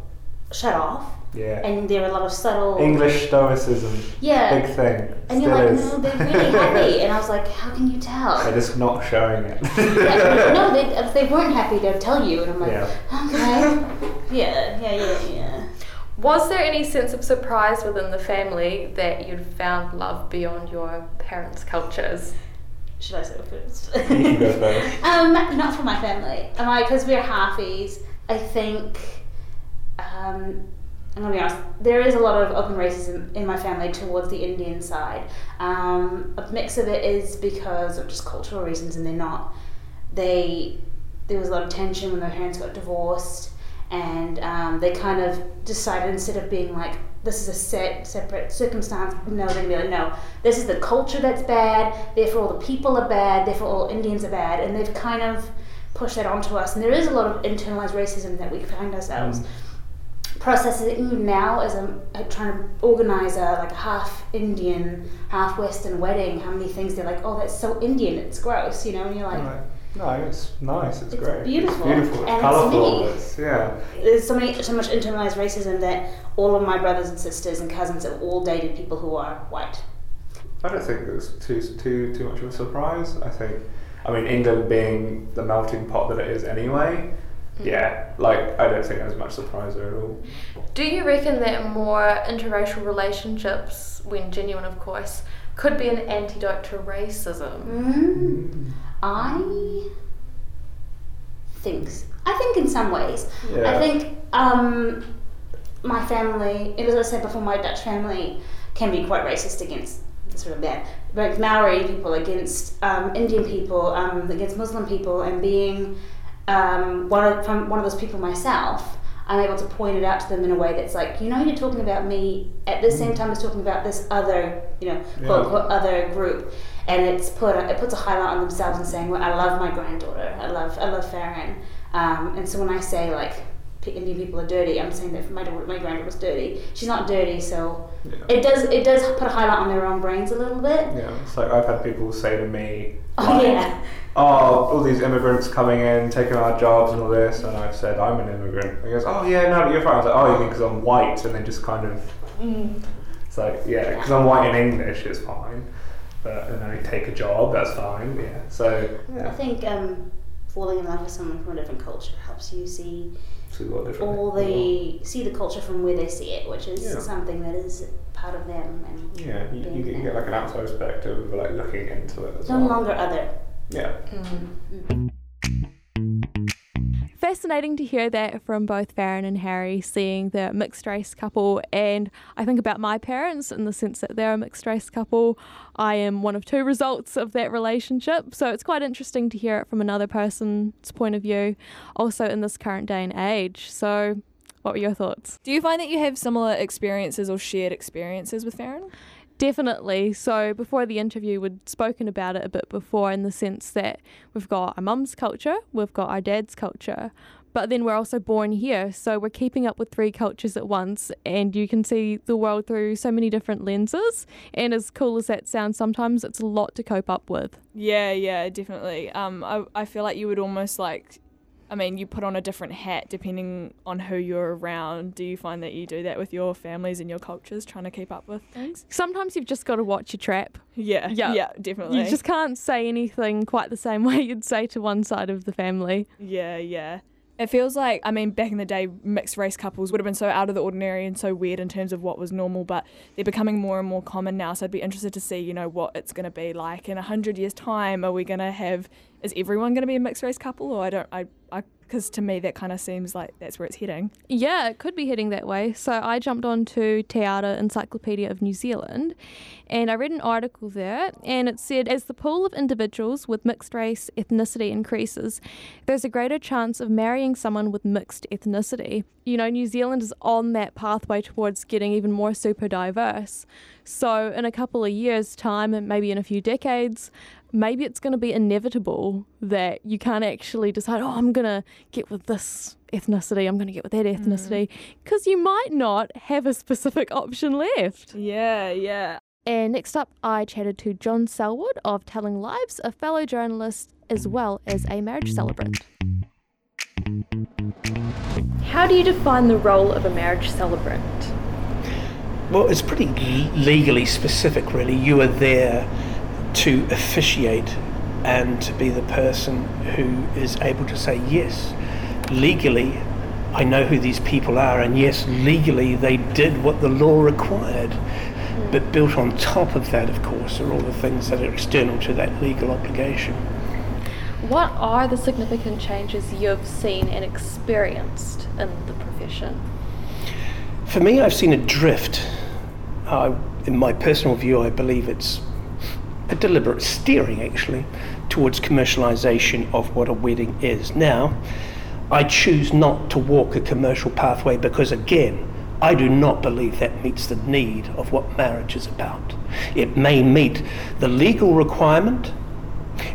shut 0.52 0.74
off, 0.74 1.10
yeah. 1.32 1.64
and 1.66 1.88
there 1.88 2.02
are 2.02 2.08
a 2.08 2.12
lot 2.12 2.22
of 2.22 2.32
subtle 2.32 2.78
English 2.78 3.28
stoicism, 3.28 3.96
yeah, 4.20 4.60
big 4.60 4.74
thing. 4.74 5.14
and 5.28 5.42
you're 5.42 5.54
like, 5.54 5.70
is. 5.70 5.80
no, 5.92 5.98
they're 5.98 6.16
really 6.16 6.50
happy, 6.58 7.00
and 7.00 7.12
I 7.12 7.18
was 7.18 7.28
like, 7.28 7.46
how 7.48 7.74
can 7.74 7.90
you 7.90 8.00
tell? 8.00 8.42
They're 8.42 8.54
just 8.54 8.76
not 8.76 9.04
showing 9.08 9.44
it. 9.44 9.58
yeah, 9.62 10.52
no, 10.52 10.70
they, 10.74 10.86
if 10.96 11.14
they 11.14 11.26
weren't 11.26 11.54
happy, 11.54 11.78
they'd 11.78 12.00
tell 12.00 12.28
you, 12.28 12.42
and 12.42 12.52
I'm 12.52 12.60
like, 12.60 12.72
Yeah. 12.72 13.26
okay, 13.26 14.36
yeah, 14.36 14.80
yeah, 14.80 14.94
yeah, 14.94 15.28
yeah. 15.28 15.68
Was 16.18 16.48
there 16.48 16.58
any 16.58 16.84
sense 16.84 17.14
of 17.14 17.24
surprise 17.24 17.82
within 17.84 18.10
the 18.10 18.18
family 18.18 18.92
that 18.96 19.26
you'd 19.28 19.46
found 19.46 19.98
love 19.98 20.28
beyond 20.30 20.68
your 20.68 21.08
parents' 21.18 21.64
cultures? 21.64 22.34
Should 23.02 23.16
I 23.16 23.23
say 23.25 23.35
it 23.35 23.49
first? 23.49 23.90
You 23.97 24.02
can 24.02 24.38
go 24.38 24.52
first. 24.52 25.02
Um, 25.04 25.32
not 25.32 25.75
for 25.75 25.82
my 25.82 26.00
family. 26.00 26.49
Am 26.56 26.68
I? 26.68 26.82
Because 26.82 27.04
we're 27.04 27.21
halfies. 27.21 28.00
I 28.28 28.38
think. 28.38 28.97
Um, 29.99 30.68
I'm 31.16 31.23
gonna 31.23 31.35
be 31.35 31.40
honest. 31.40 31.56
There 31.80 32.00
is 32.00 32.14
a 32.14 32.21
lot 32.21 32.40
of 32.44 32.56
open 32.56 32.76
racism 32.76 33.35
in 33.35 33.44
my 33.44 33.56
family 33.56 33.90
towards 33.90 34.30
the 34.30 34.37
Indian 34.38 34.80
side. 34.80 35.28
Um, 35.59 36.32
a 36.38 36.50
mix 36.52 36.78
of 36.78 36.87
it 36.87 37.04
is 37.04 37.35
because 37.35 37.99
of 37.99 38.06
just 38.06 38.25
cultural 38.25 38.62
reasons, 38.62 38.94
and 38.94 39.04
they're 39.04 39.12
not. 39.12 39.52
They 40.14 40.78
there 41.26 41.40
was 41.40 41.49
a 41.49 41.50
lot 41.50 41.64
of 41.64 41.71
tension 41.71 42.12
when 42.12 42.21
their 42.21 42.30
parents 42.30 42.59
got 42.59 42.73
divorced, 42.73 43.50
and 43.90 44.38
um, 44.38 44.78
they 44.78 44.92
kind 44.92 45.21
of 45.21 45.64
decided 45.64 46.11
instead 46.11 46.37
of 46.37 46.49
being 46.49 46.73
like 46.73 46.94
this 47.24 47.42
is 47.42 47.48
a 47.48 47.54
set 47.54 48.06
separate 48.06 48.50
circumstance, 48.50 49.14
no, 49.26 49.46
they're 49.46 49.54
gonna 49.54 49.68
be 49.68 49.76
like 49.76 49.90
no, 49.90 50.12
this 50.42 50.58
is 50.58 50.66
the 50.66 50.76
culture 50.76 51.20
that's 51.20 51.42
bad. 51.42 51.94
Therefore, 52.16 52.42
all 52.42 52.58
the 52.58 52.66
people 52.66 52.96
are 52.96 53.08
bad. 53.08 53.46
Therefore, 53.46 53.68
all 53.68 53.88
Indians 53.88 54.24
are 54.24 54.30
bad, 54.30 54.60
and 54.60 54.76
they've 54.76 54.92
kind 54.94 55.22
of 55.22 55.48
pushed 55.94 56.16
that 56.16 56.26
onto 56.26 56.56
us. 56.56 56.74
And 56.74 56.84
there 56.84 56.92
is 56.92 57.06
a 57.06 57.10
lot 57.10 57.26
of 57.26 57.42
internalized 57.42 57.92
racism 57.92 58.38
that 58.38 58.50
we 58.50 58.60
find 58.64 58.94
ourselves 58.94 59.40
mm. 59.40 60.40
processing 60.40 60.90
even 60.90 61.24
now 61.24 61.60
as 61.60 61.76
I'm 61.76 62.00
trying 62.28 62.58
to 62.58 62.68
organize 62.80 63.36
a 63.36 63.58
like 63.62 63.72
a 63.72 63.74
half 63.74 64.24
Indian, 64.32 65.08
half 65.28 65.58
Western 65.58 66.00
wedding. 66.00 66.40
How 66.40 66.50
many 66.50 66.68
things 66.68 66.94
they're 66.94 67.04
like, 67.04 67.24
oh, 67.24 67.38
that's 67.38 67.56
so 67.56 67.80
Indian, 67.80 68.18
it's 68.18 68.40
gross, 68.40 68.84
you 68.84 68.92
know, 68.92 69.04
and 69.04 69.16
you're 69.16 69.28
like. 69.28 69.42
Right. 69.42 69.62
No, 69.94 70.11
it's 70.11 70.52
nice. 70.61 71.02
It's, 71.02 71.12
It's 71.14 71.22
great. 71.22 71.44
beautiful. 71.44 71.76
It's 71.76 71.84
beautiful. 72.08 72.22
It's 72.22 72.30
And 72.30 72.37
it's 72.37 72.40
colourful. 72.40 73.00
me. 73.00 73.06
It's, 73.11 73.38
yeah. 73.38 73.80
There's 73.96 74.26
so 74.26 74.34
many, 74.38 74.62
so 74.62 74.72
much 74.72 74.88
internalized 74.88 75.34
racism 75.34 75.80
that 75.80 76.11
all 76.37 76.54
of 76.56 76.62
my 76.62 76.78
brothers 76.78 77.11
and 77.11 77.18
sisters 77.18 77.61
and 77.61 77.70
cousins 77.70 78.04
have 78.04 78.22
all 78.22 78.42
dated 78.42 78.75
people 78.76 78.99
who 78.99 79.16
are 79.16 79.37
white. 79.50 79.82
I 80.64 80.68
don't 80.68 80.82
think 80.82 81.00
it 81.02 81.12
was 81.12 81.32
too 81.40 81.61
too 81.61 82.14
too 82.14 82.28
much 82.28 82.38
of 82.38 82.44
a 82.44 82.52
surprise. 82.52 83.16
I 83.18 83.28
think, 83.28 83.56
I 84.06 84.12
mean, 84.12 84.26
England 84.26 84.68
being 84.68 85.28
the 85.34 85.42
melting 85.44 85.87
pot 85.90 86.08
that 86.11 86.18
it 86.20 86.28
is 86.30 86.44
anyway. 86.44 87.12
Yeah, 87.62 88.12
like 88.16 88.58
I 88.58 88.68
don't 88.68 88.84
think 88.84 89.00
there's 89.00 89.16
much 89.16 89.32
surprise 89.32 89.75
there 89.75 89.88
at 89.88 90.02
all. 90.02 90.22
Do 90.75 90.84
you 90.84 91.04
reckon 91.04 91.38
that 91.40 91.68
more 91.70 92.18
interracial 92.26 92.84
relationships, 92.84 94.00
when 94.04 94.30
genuine 94.32 94.64
of 94.64 94.78
course, 94.78 95.22
could 95.56 95.76
be 95.76 95.88
an 95.88 95.99
antidote 95.99 96.64
to 96.64 96.78
racism? 96.78 97.64
Mm, 97.66 98.70
I 99.02 99.88
think 101.56 101.88
I 102.26 102.32
think 102.35 102.56
in 102.56 102.68
some 102.68 102.90
ways. 102.90 103.26
Yeah. 103.52 103.71
I 103.71 103.78
think 103.78 104.18
um, 104.32 105.04
my 105.82 106.04
family, 106.06 106.75
it 106.76 106.87
was 106.87 106.94
as 106.94 107.06
I 107.09 107.11
said 107.11 107.23
before, 107.23 107.42
my 107.42 107.56
Dutch 107.56 107.80
family 107.80 108.40
can 108.75 108.90
be 108.90 109.04
quite 109.04 109.25
racist 109.25 109.61
against 109.61 110.00
sort 110.37 110.54
of 110.56 110.62
bad, 110.62 110.87
like 111.14 111.38
Maori 111.38 111.85
people 111.85 112.14
against 112.14 112.82
um, 112.82 113.14
Indian 113.14 113.44
people, 113.44 113.88
um, 113.88 114.30
against 114.30 114.56
Muslim 114.56 114.87
people, 114.87 115.23
and 115.23 115.42
being 115.42 115.97
um, 116.49 117.09
one 117.09 117.25
of 117.30 117.44
from 117.44 117.68
one 117.68 117.78
of 117.78 117.85
those 117.85 118.00
people 118.00 118.18
myself. 118.18 118.99
I'm 119.28 119.38
able 119.38 119.56
to 119.56 119.64
point 119.66 119.97
it 119.97 120.02
out 120.04 120.18
to 120.21 120.28
them 120.28 120.42
in 120.44 120.50
a 120.50 120.54
way 120.56 120.73
that's 120.73 120.94
like, 120.97 121.21
you 121.21 121.28
know, 121.30 121.42
you're 121.44 121.54
talking 121.56 121.80
about 121.80 122.06
me 122.06 122.50
at 122.66 122.82
the 122.82 122.90
same 122.90 123.14
time 123.14 123.30
as 123.30 123.40
talking 123.40 123.61
about 123.61 123.85
this 123.85 124.06
other, 124.11 124.61
you 124.80 124.88
know, 124.88 125.00
quote 125.00 125.23
Yeah. 125.23 125.32
unquote 125.37 125.71
other 125.71 126.09
group, 126.12 126.52
and 126.88 127.02
it's 127.02 127.30
put 127.30 127.56
it 127.56 127.78
puts 127.78 127.92
a 127.94 127.96
highlight 127.96 128.30
on 128.36 128.40
themselves 128.40 128.78
and 128.78 128.86
saying, 128.86 129.08
well, 129.08 129.22
I 129.22 129.34
love 129.34 129.60
my 129.60 129.70
granddaughter, 129.70 130.36
I 130.40 130.46
love 130.48 130.76
I 130.78 130.90
love 130.90 131.08
Farron, 131.10 131.56
um, 131.92 132.36
and 132.36 132.48
so 132.48 132.58
when 132.60 132.68
I 132.68 132.80
say 132.80 133.14
like 133.14 133.34
Indian 133.84 134.16
people 134.16 134.38
are 134.38 134.46
dirty, 134.46 134.80
I'm 134.80 134.92
saying 134.92 135.12
that 135.14 135.28
my 135.32 135.42
daughter, 135.42 135.66
my 135.66 135.76
granddaughter's 135.76 136.14
dirty. 136.14 136.60
She's 136.72 136.86
not 136.86 137.08
dirty, 137.08 137.40
so 137.40 137.90
Yeah. 138.04 138.12
it 138.28 138.40
does 138.42 138.64
it 138.64 138.84
does 138.84 139.02
put 139.18 139.26
a 139.26 139.30
highlight 139.30 139.58
on 139.58 139.68
their 139.68 139.84
own 139.86 140.00
brains 140.00 140.30
a 140.30 140.36
little 140.36 140.60
bit. 140.60 140.86
Yeah, 140.96 141.10
it's 141.22 141.36
like 141.36 141.50
I've 141.50 141.66
had 141.66 141.82
people 141.82 142.12
say 142.12 142.36
to 142.36 142.46
me, 142.46 142.96
Oh 143.18 143.42
yeah, 143.42 143.82
"Oh, 144.14 144.22
all 144.24 144.82
these 144.82 145.00
immigrants 145.02 145.48
coming 145.48 145.80
in, 145.80 146.10
taking 146.10 146.34
our 146.36 146.58
jobs 146.60 146.92
and 146.92 147.02
all 147.02 147.08
this," 147.10 147.42
and 147.42 147.56
I've 147.56 147.74
said, 147.74 147.98
"I'm 147.98 148.20
an 148.20 148.28
immigrant." 148.32 148.78
And 148.78 148.86
he 148.86 148.92
goes, 148.92 149.02
"Oh 149.04 149.26
yeah, 149.26 149.48
no, 149.50 149.62
but 149.64 149.72
you're 149.72 149.82
fine." 149.82 149.94
I 149.94 149.96
was 149.96 150.06
like, 150.06 150.14
"Oh, 150.14 150.32
you 150.32 150.38
mean 150.38 150.48
because 150.48 150.62
I'm 150.62 150.80
white?" 150.82 151.22
And 151.24 151.34
they 151.34 151.42
just 151.42 151.62
kind 151.62 151.84
of, 151.86 152.00
it's 153.26 153.36
like, 153.38 153.60
yeah, 153.66 153.94
because 153.96 154.10
I'm 154.12 154.24
white 154.26 154.48
in 154.48 154.54
English, 154.54 155.04
it's 155.06 155.18
fine, 155.18 155.66
but 156.22 156.48
and 156.50 156.62
then 156.62 156.82
take 156.84 157.08
a 157.08 157.12
job, 157.14 157.52
that's 157.52 157.74
fine. 157.74 158.16
Yeah, 158.16 158.40
so 158.48 158.98
I 159.24 159.30
think 159.30 159.64
um, 159.64 160.10
falling 160.48 160.78
in 160.80 160.84
love 160.84 161.00
with 161.00 161.10
someone 161.10 161.42
from 161.42 161.52
a 161.56 161.60
different 161.60 161.80
culture 161.80 162.12
helps 162.24 162.52
you 162.52 162.66
see 162.66 163.12
see 163.50 163.64
what 163.64 163.84
different. 163.86 164.10
all 164.18 164.30
the 164.30 165.00
see 165.04 165.22
the 165.24 165.30
culture 165.30 165.60
from 165.60 165.82
where 165.82 165.96
they 165.96 166.08
see 166.08 166.30
it, 166.32 166.48
which 166.48 166.68
is 166.68 166.82
Yeah. 166.82 167.00
something 167.00 167.42
that 167.42 167.54
is 167.54 167.86
part 168.14 168.34
of 168.34 168.46
them 168.46 168.84
and 168.88 169.20
Yeah, 169.20 169.50
you, 169.52 169.58
you, 169.60 169.82
get, 169.82 169.96
you 169.96 170.02
get 170.02 170.14
like 170.14 170.26
an 170.26 170.34
outside 170.34 170.60
perspective 170.66 171.18
of 171.18 171.32
like 171.34 171.50
looking 171.52 171.88
into 171.88 172.24
it 172.24 172.36
as 172.40 172.48
no 172.48 172.58
well. 172.58 172.68
longer 172.68 172.92
other. 172.92 173.28
Yeah. 173.70 173.92
Fascinating 177.32 177.78
to 177.78 177.84
hear 177.86 178.10
that 178.10 178.42
from 178.42 178.66
both 178.66 178.92
Farron 178.92 179.24
and 179.24 179.38
Harry, 179.38 179.80
seeing 179.80 180.28
the 180.28 180.52
mixed 180.52 180.86
race 180.86 181.14
couple. 181.14 181.62
And 181.72 182.10
I 182.36 182.44
think 182.44 182.58
about 182.58 182.78
my 182.78 182.98
parents 182.98 183.50
in 183.50 183.64
the 183.64 183.72
sense 183.72 184.00
that 184.00 184.16
they're 184.16 184.34
a 184.34 184.36
mixed 184.36 184.66
race 184.66 184.90
couple. 184.90 185.38
I 185.74 185.94
am 185.94 186.22
one 186.22 186.36
of 186.36 186.44
two 186.44 186.62
results 186.62 187.16
of 187.16 187.32
that 187.32 187.50
relationship. 187.50 188.34
So 188.34 188.50
it's 188.50 188.62
quite 188.62 188.82
interesting 188.82 189.30
to 189.30 189.38
hear 189.38 189.60
it 189.60 189.68
from 189.70 189.80
another 189.80 190.06
person's 190.06 190.92
point 190.92 191.14
of 191.14 191.22
view, 191.22 191.56
also 191.96 192.26
in 192.26 192.42
this 192.42 192.58
current 192.58 192.84
day 192.84 193.02
and 193.02 193.14
age. 193.14 193.70
So, 193.70 194.20
what 194.60 194.72
were 194.72 194.80
your 194.80 194.92
thoughts? 194.92 195.38
Do 195.42 195.52
you 195.52 195.62
find 195.62 195.80
that 195.80 195.88
you 195.88 196.00
have 196.00 196.18
similar 196.18 196.52
experiences 196.52 197.30
or 197.30 197.38
shared 197.38 197.72
experiences 197.72 198.44
with 198.44 198.56
Farron? 198.56 198.90
Definitely. 199.42 200.12
So 200.12 200.54
before 200.54 200.87
the 200.87 201.00
interview, 201.00 201.40
we'd 201.40 201.68
spoken 201.68 202.06
about 202.06 202.37
it 202.37 202.44
a 202.44 202.49
bit 202.49 202.68
before 202.68 203.11
in 203.11 203.25
the 203.25 203.32
sense 203.32 203.70
that 203.70 203.99
we've 204.34 204.49
got 204.49 204.75
our 204.76 204.82
mum's 204.82 205.16
culture, 205.16 205.56
we've 205.72 205.92
got 205.92 206.11
our 206.11 206.20
dad's 206.20 206.54
culture, 206.54 207.11
but 207.52 207.68
then 207.68 207.84
we're 207.84 207.96
also 207.96 208.20
born 208.20 208.52
here. 208.52 208.92
So 208.92 209.18
we're 209.18 209.30
keeping 209.30 209.66
up 209.66 209.80
with 209.80 209.90
three 209.90 210.12
cultures 210.12 210.56
at 210.56 210.68
once, 210.68 211.11
and 211.26 211.56
you 211.56 211.66
can 211.66 211.82
see 211.82 212.18
the 212.18 212.37
world 212.37 212.68
through 212.68 212.94
so 212.94 213.11
many 213.11 213.30
different 213.30 213.64
lenses. 213.64 214.28
And 214.54 214.72
as 214.72 214.92
cool 214.92 215.16
as 215.16 215.26
that 215.26 215.49
sounds, 215.49 215.76
sometimes 215.76 216.22
it's 216.22 216.38
a 216.38 216.46
lot 216.46 216.76
to 216.76 216.84
cope 216.84 217.11
up 217.11 217.28
with. 217.28 217.58
Yeah, 217.75 218.12
yeah, 218.12 218.49
definitely. 218.49 219.11
Um, 219.11 219.42
I, 219.42 219.64
I 219.75 219.87
feel 219.87 220.04
like 220.04 220.16
you 220.16 220.28
would 220.28 220.38
almost 220.38 220.78
like, 220.78 221.18
I 221.72 221.74
mean, 221.74 221.96
you 221.96 222.06
put 222.06 222.22
on 222.22 222.36
a 222.36 222.40
different 222.42 222.74
hat 222.74 223.06
depending 223.08 223.72
on 223.86 223.98
who 223.98 224.16
you're 224.16 224.54
around. 224.56 225.14
Do 225.14 225.24
you 225.24 225.38
find 225.38 225.62
that 225.62 225.72
you 225.72 225.86
do 225.86 226.02
that 226.02 226.18
with 226.18 226.30
your 226.32 226.54
families 226.54 227.00
and 227.00 227.08
your 227.08 227.18
cultures, 227.18 227.64
trying 227.64 227.84
to 227.84 227.90
keep 227.90 228.12
up 228.12 228.28
with 228.28 228.42
things? 228.52 228.84
Sometimes 228.90 229.34
you've 229.36 229.46
just 229.46 229.64
got 229.64 229.76
to 229.76 229.84
watch 229.84 230.12
your 230.12 230.18
trap. 230.18 230.58
Yeah, 230.76 231.08
Yeah. 231.08 231.32
yeah, 231.32 231.48
definitely. 231.60 232.02
You 232.04 232.10
just 232.10 232.24
can't 232.24 232.58
say 232.58 232.86
anything 232.88 233.44
quite 233.46 233.70
the 233.70 233.78
same 233.78 234.04
way 234.08 234.20
you'd 234.20 234.44
say 234.44 234.66
to 234.66 234.82
one 234.82 235.02
side 235.02 235.30
of 235.30 235.46
the 235.46 235.52
family. 235.52 236.06
Yeah, 236.18 236.58
yeah. 236.58 237.00
It 237.38 237.46
feels 237.48 237.74
like, 237.74 238.02
I 238.04 238.10
mean, 238.10 238.30
back 238.30 238.52
in 238.52 238.58
the 238.58 238.66
day, 238.66 238.86
mixed 239.02 239.38
race 239.38 239.56
couples 239.56 239.90
would 239.90 239.98
have 240.00 240.04
been 240.04 240.14
so 240.14 240.28
out 240.28 240.50
of 240.50 240.54
the 240.54 240.60
ordinary 240.62 241.06
and 241.06 241.18
so 241.18 241.34
weird 241.34 241.58
in 241.58 241.68
terms 241.68 241.92
of 241.92 242.02
what 242.02 242.18
was 242.18 242.30
normal, 242.30 242.62
but 242.64 242.84
they're 243.16 243.24
becoming 243.24 243.58
more 243.58 243.80
and 243.80 243.88
more 243.88 244.02
common 244.02 244.36
now. 244.36 244.52
So 244.52 244.64
I'd 244.66 244.70
be 244.70 244.82
interested 244.82 245.14
to 245.14 245.20
see, 245.20 245.38
you 245.38 245.54
know, 245.54 245.66
what 245.68 245.96
it's 245.96 246.12
going 246.12 246.24
to 246.24 246.30
be 246.30 246.52
like 246.52 246.88
in 246.90 246.98
a 246.98 247.02
hundred 247.02 247.38
years' 247.38 247.54
time. 247.54 248.04
Are 248.04 248.12
we 248.12 248.22
going 248.22 248.38
to 248.40 248.52
have, 248.52 248.88
is 249.22 249.32
everyone 249.36 249.74
going 249.74 249.82
to 249.82 249.86
be 249.86 249.96
a 249.96 250.00
mixed 250.00 250.22
race 250.22 250.38
couple? 250.38 250.72
Or 250.72 250.84
I 250.84 250.90
don't, 250.90 251.08
I, 251.12 251.26
I 251.50 251.62
Because 251.80 252.10
to 252.10 252.22
me, 252.22 252.40
that 252.40 252.54
kind 252.54 252.72
of 252.72 252.80
seems 252.80 253.14
like 253.14 253.34
that's 253.38 253.58
where 253.58 253.66
it's 253.66 253.76
heading. 253.76 254.10
Yeah, 254.28 254.68
it 254.68 254.78
could 254.78 254.96
be 254.96 255.06
heading 255.06 255.28
that 255.30 255.46
way. 255.46 255.72
So 255.74 255.92
I 255.92 256.18
jumped 256.18 256.44
on 256.44 256.64
to 256.66 257.02
Te 257.04 257.20
Ara 257.20 257.56
Encyclopedia 257.56 258.30
of 258.30 258.40
New 258.40 258.54
Zealand 258.54 259.14
and 259.66 259.90
I 259.90 259.94
read 259.94 260.10
an 260.10 260.20
article 260.20 260.68
there 260.68 261.12
and 261.22 261.48
it 261.48 261.60
said 261.60 261.88
as 261.88 262.04
the 262.04 262.14
pool 262.14 262.44
of 262.44 262.52
individuals 262.54 263.28
with 263.28 263.44
mixed 263.44 263.74
race 263.74 264.10
ethnicity 264.16 264.70
increases, 264.70 265.40
there's 265.86 266.04
a 266.04 266.08
greater 266.08 266.38
chance 266.38 266.80
of 266.80 266.90
marrying 266.90 267.34
someone 267.34 267.70
with 267.70 267.84
mixed 267.84 268.26
ethnicity. 268.30 269.04
You 269.24 269.36
know, 269.36 269.48
New 269.48 269.66
Zealand 269.66 270.02
is 270.02 270.12
on 270.20 270.52
that 270.54 270.74
pathway 270.74 271.22
towards 271.22 271.64
getting 271.64 271.92
even 271.92 272.10
more 272.10 272.34
super 272.34 272.68
diverse. 272.68 273.46
So 273.84 274.32
in 274.32 274.44
a 274.44 274.50
couple 274.50 274.84
of 274.84 274.90
years' 274.90 275.36
time, 275.36 275.74
and 275.74 275.88
maybe 275.88 276.10
in 276.10 276.18
a 276.18 276.22
few 276.22 276.40
decades, 276.40 277.10
maybe 277.52 277.85
it's 277.85 278.00
going 278.00 278.12
to 278.12 278.18
be 278.18 278.32
inevitable 278.32 279.26
that 279.40 279.85
you 279.85 279.99
can't 279.99 280.25
actually 280.25 280.73
decide, 280.73 281.00
oh, 281.02 281.09
I'm 281.11 281.32
going 281.32 281.44
to 281.44 281.62
get 281.90 282.11
with 282.11 282.26
this 282.26 282.76
ethnicity, 282.92 283.47
I'm 283.47 283.56
going 283.56 283.66
to 283.68 283.73
get 283.73 283.82
with 283.85 283.92
that 283.92 284.06
Mm. 284.06 284.18
ethnicity, 284.18 284.68
because 285.04 285.26
you 285.26 285.37
might 285.38 285.73
not 285.73 286.14
have 286.16 286.47
a 286.47 286.54
specific 286.54 287.11
option 287.12 287.52
left. 287.52 288.14
Yeah, 288.14 288.71
yeah. 288.71 289.18
And 289.44 289.73
next 289.73 289.97
up, 289.97 290.11
I 290.23 290.44
chatted 290.44 290.78
to 290.78 290.94
John 290.94 291.26
Selwood 291.26 291.78
of 291.85 292.04
Telling 292.06 292.40
Lives, 292.40 292.80
a 292.85 292.92
fellow 292.92 293.26
journalist 293.26 293.90
as 294.09 294.28
well 294.28 294.61
as 294.66 294.87
a 294.88 295.00
marriage 295.00 295.32
celebrant. 295.32 295.80
How 298.66 298.87
do 298.87 298.94
you 298.94 299.02
define 299.02 299.49
the 299.49 299.56
role 299.56 299.90
of 299.92 300.04
a 300.04 300.11
marriage 300.11 300.49
celebrant? 300.50 301.02
Well, 302.50 302.68
it's 302.68 302.82
pretty 302.82 303.06
legally 303.54 304.04
specific, 304.04 304.73
really. 304.73 304.94
You 304.94 305.21
are 305.23 305.26
there 305.26 305.88
to 306.54 306.87
officiate 306.90 307.68
and 308.25 308.61
to 308.62 308.73
be 308.75 308.88
the 308.88 309.02
person 309.02 309.64
who 309.94 310.23
is 310.40 310.56
able 310.61 310.85
to 310.87 310.97
say, 310.97 311.21
yes, 311.28 311.75
legally, 312.30 312.99
I 313.52 313.64
know 313.64 313.85
who 313.85 313.99
these 313.99 314.21
people 314.21 314.59
are, 314.59 314.80
and 314.80 314.99
yes, 314.99 315.26
legally, 315.28 315.97
they 315.97 316.16
did 316.16 316.62
what 316.62 316.80
the 316.80 316.88
law 316.88 317.23
required. 317.23 317.94
But 318.71 318.92
built 318.92 319.18
on 319.18 319.37
top 319.37 319.75
of 319.75 319.90
that, 319.90 320.09
of 320.09 320.23
course, 320.23 320.61
are 320.61 320.73
all 320.73 320.80
the 320.80 320.92
things 320.94 321.28
that 321.30 321.42
are 321.42 321.52
external 321.52 321.99
to 322.00 322.14
that 322.14 322.42
legal 322.42 322.71
obligation. 322.71 323.35
What 324.49 324.71
are 324.73 325.06
the 325.06 325.16
significant 325.16 325.80
changes 325.80 326.32
you've 326.32 326.66
seen 326.66 327.09
and 327.09 327.25
experienced 327.25 328.49
in 328.59 328.71
the 328.87 328.92
profession? 328.94 329.61
For 330.87 331.00
me, 331.00 331.21
I've 331.21 331.35
seen 331.35 331.52
a 331.52 331.56
drift. 331.56 332.26
Uh, 333.06 333.35
in 333.66 333.76
my 333.76 333.92
personal 333.92 334.37
view, 334.37 334.62
I 334.62 334.71
believe 334.71 335.09
it's 335.09 335.40
a 336.32 336.36
deliberate 336.36 336.82
steering, 336.82 337.42
actually, 337.42 337.84
towards 338.28 338.58
commercialisation 338.58 339.72
of 339.72 339.94
what 339.94 340.08
a 340.08 340.12
wedding 340.12 340.56
is. 340.62 340.94
Now, 340.96 341.38
I 342.10 342.24
choose 342.24 342.72
not 342.72 343.10
to 343.10 343.18
walk 343.18 343.56
a 343.56 343.60
commercial 343.60 344.10
pathway 344.10 344.56
because, 344.56 344.92
again, 344.92 345.48
I 345.80 345.94
do 345.94 346.08
not 346.08 346.42
believe 346.42 346.78
that 346.78 347.02
meets 347.02 347.26
the 347.26 347.36
need 347.36 347.88
of 347.96 348.12
what 348.12 348.36
marriage 348.36 348.76
is 348.76 348.86
about. 348.86 349.34
It 349.74 349.96
may 349.96 350.22
meet 350.22 350.62
the 351.00 351.08
legal 351.08 351.54
requirement, 351.54 352.32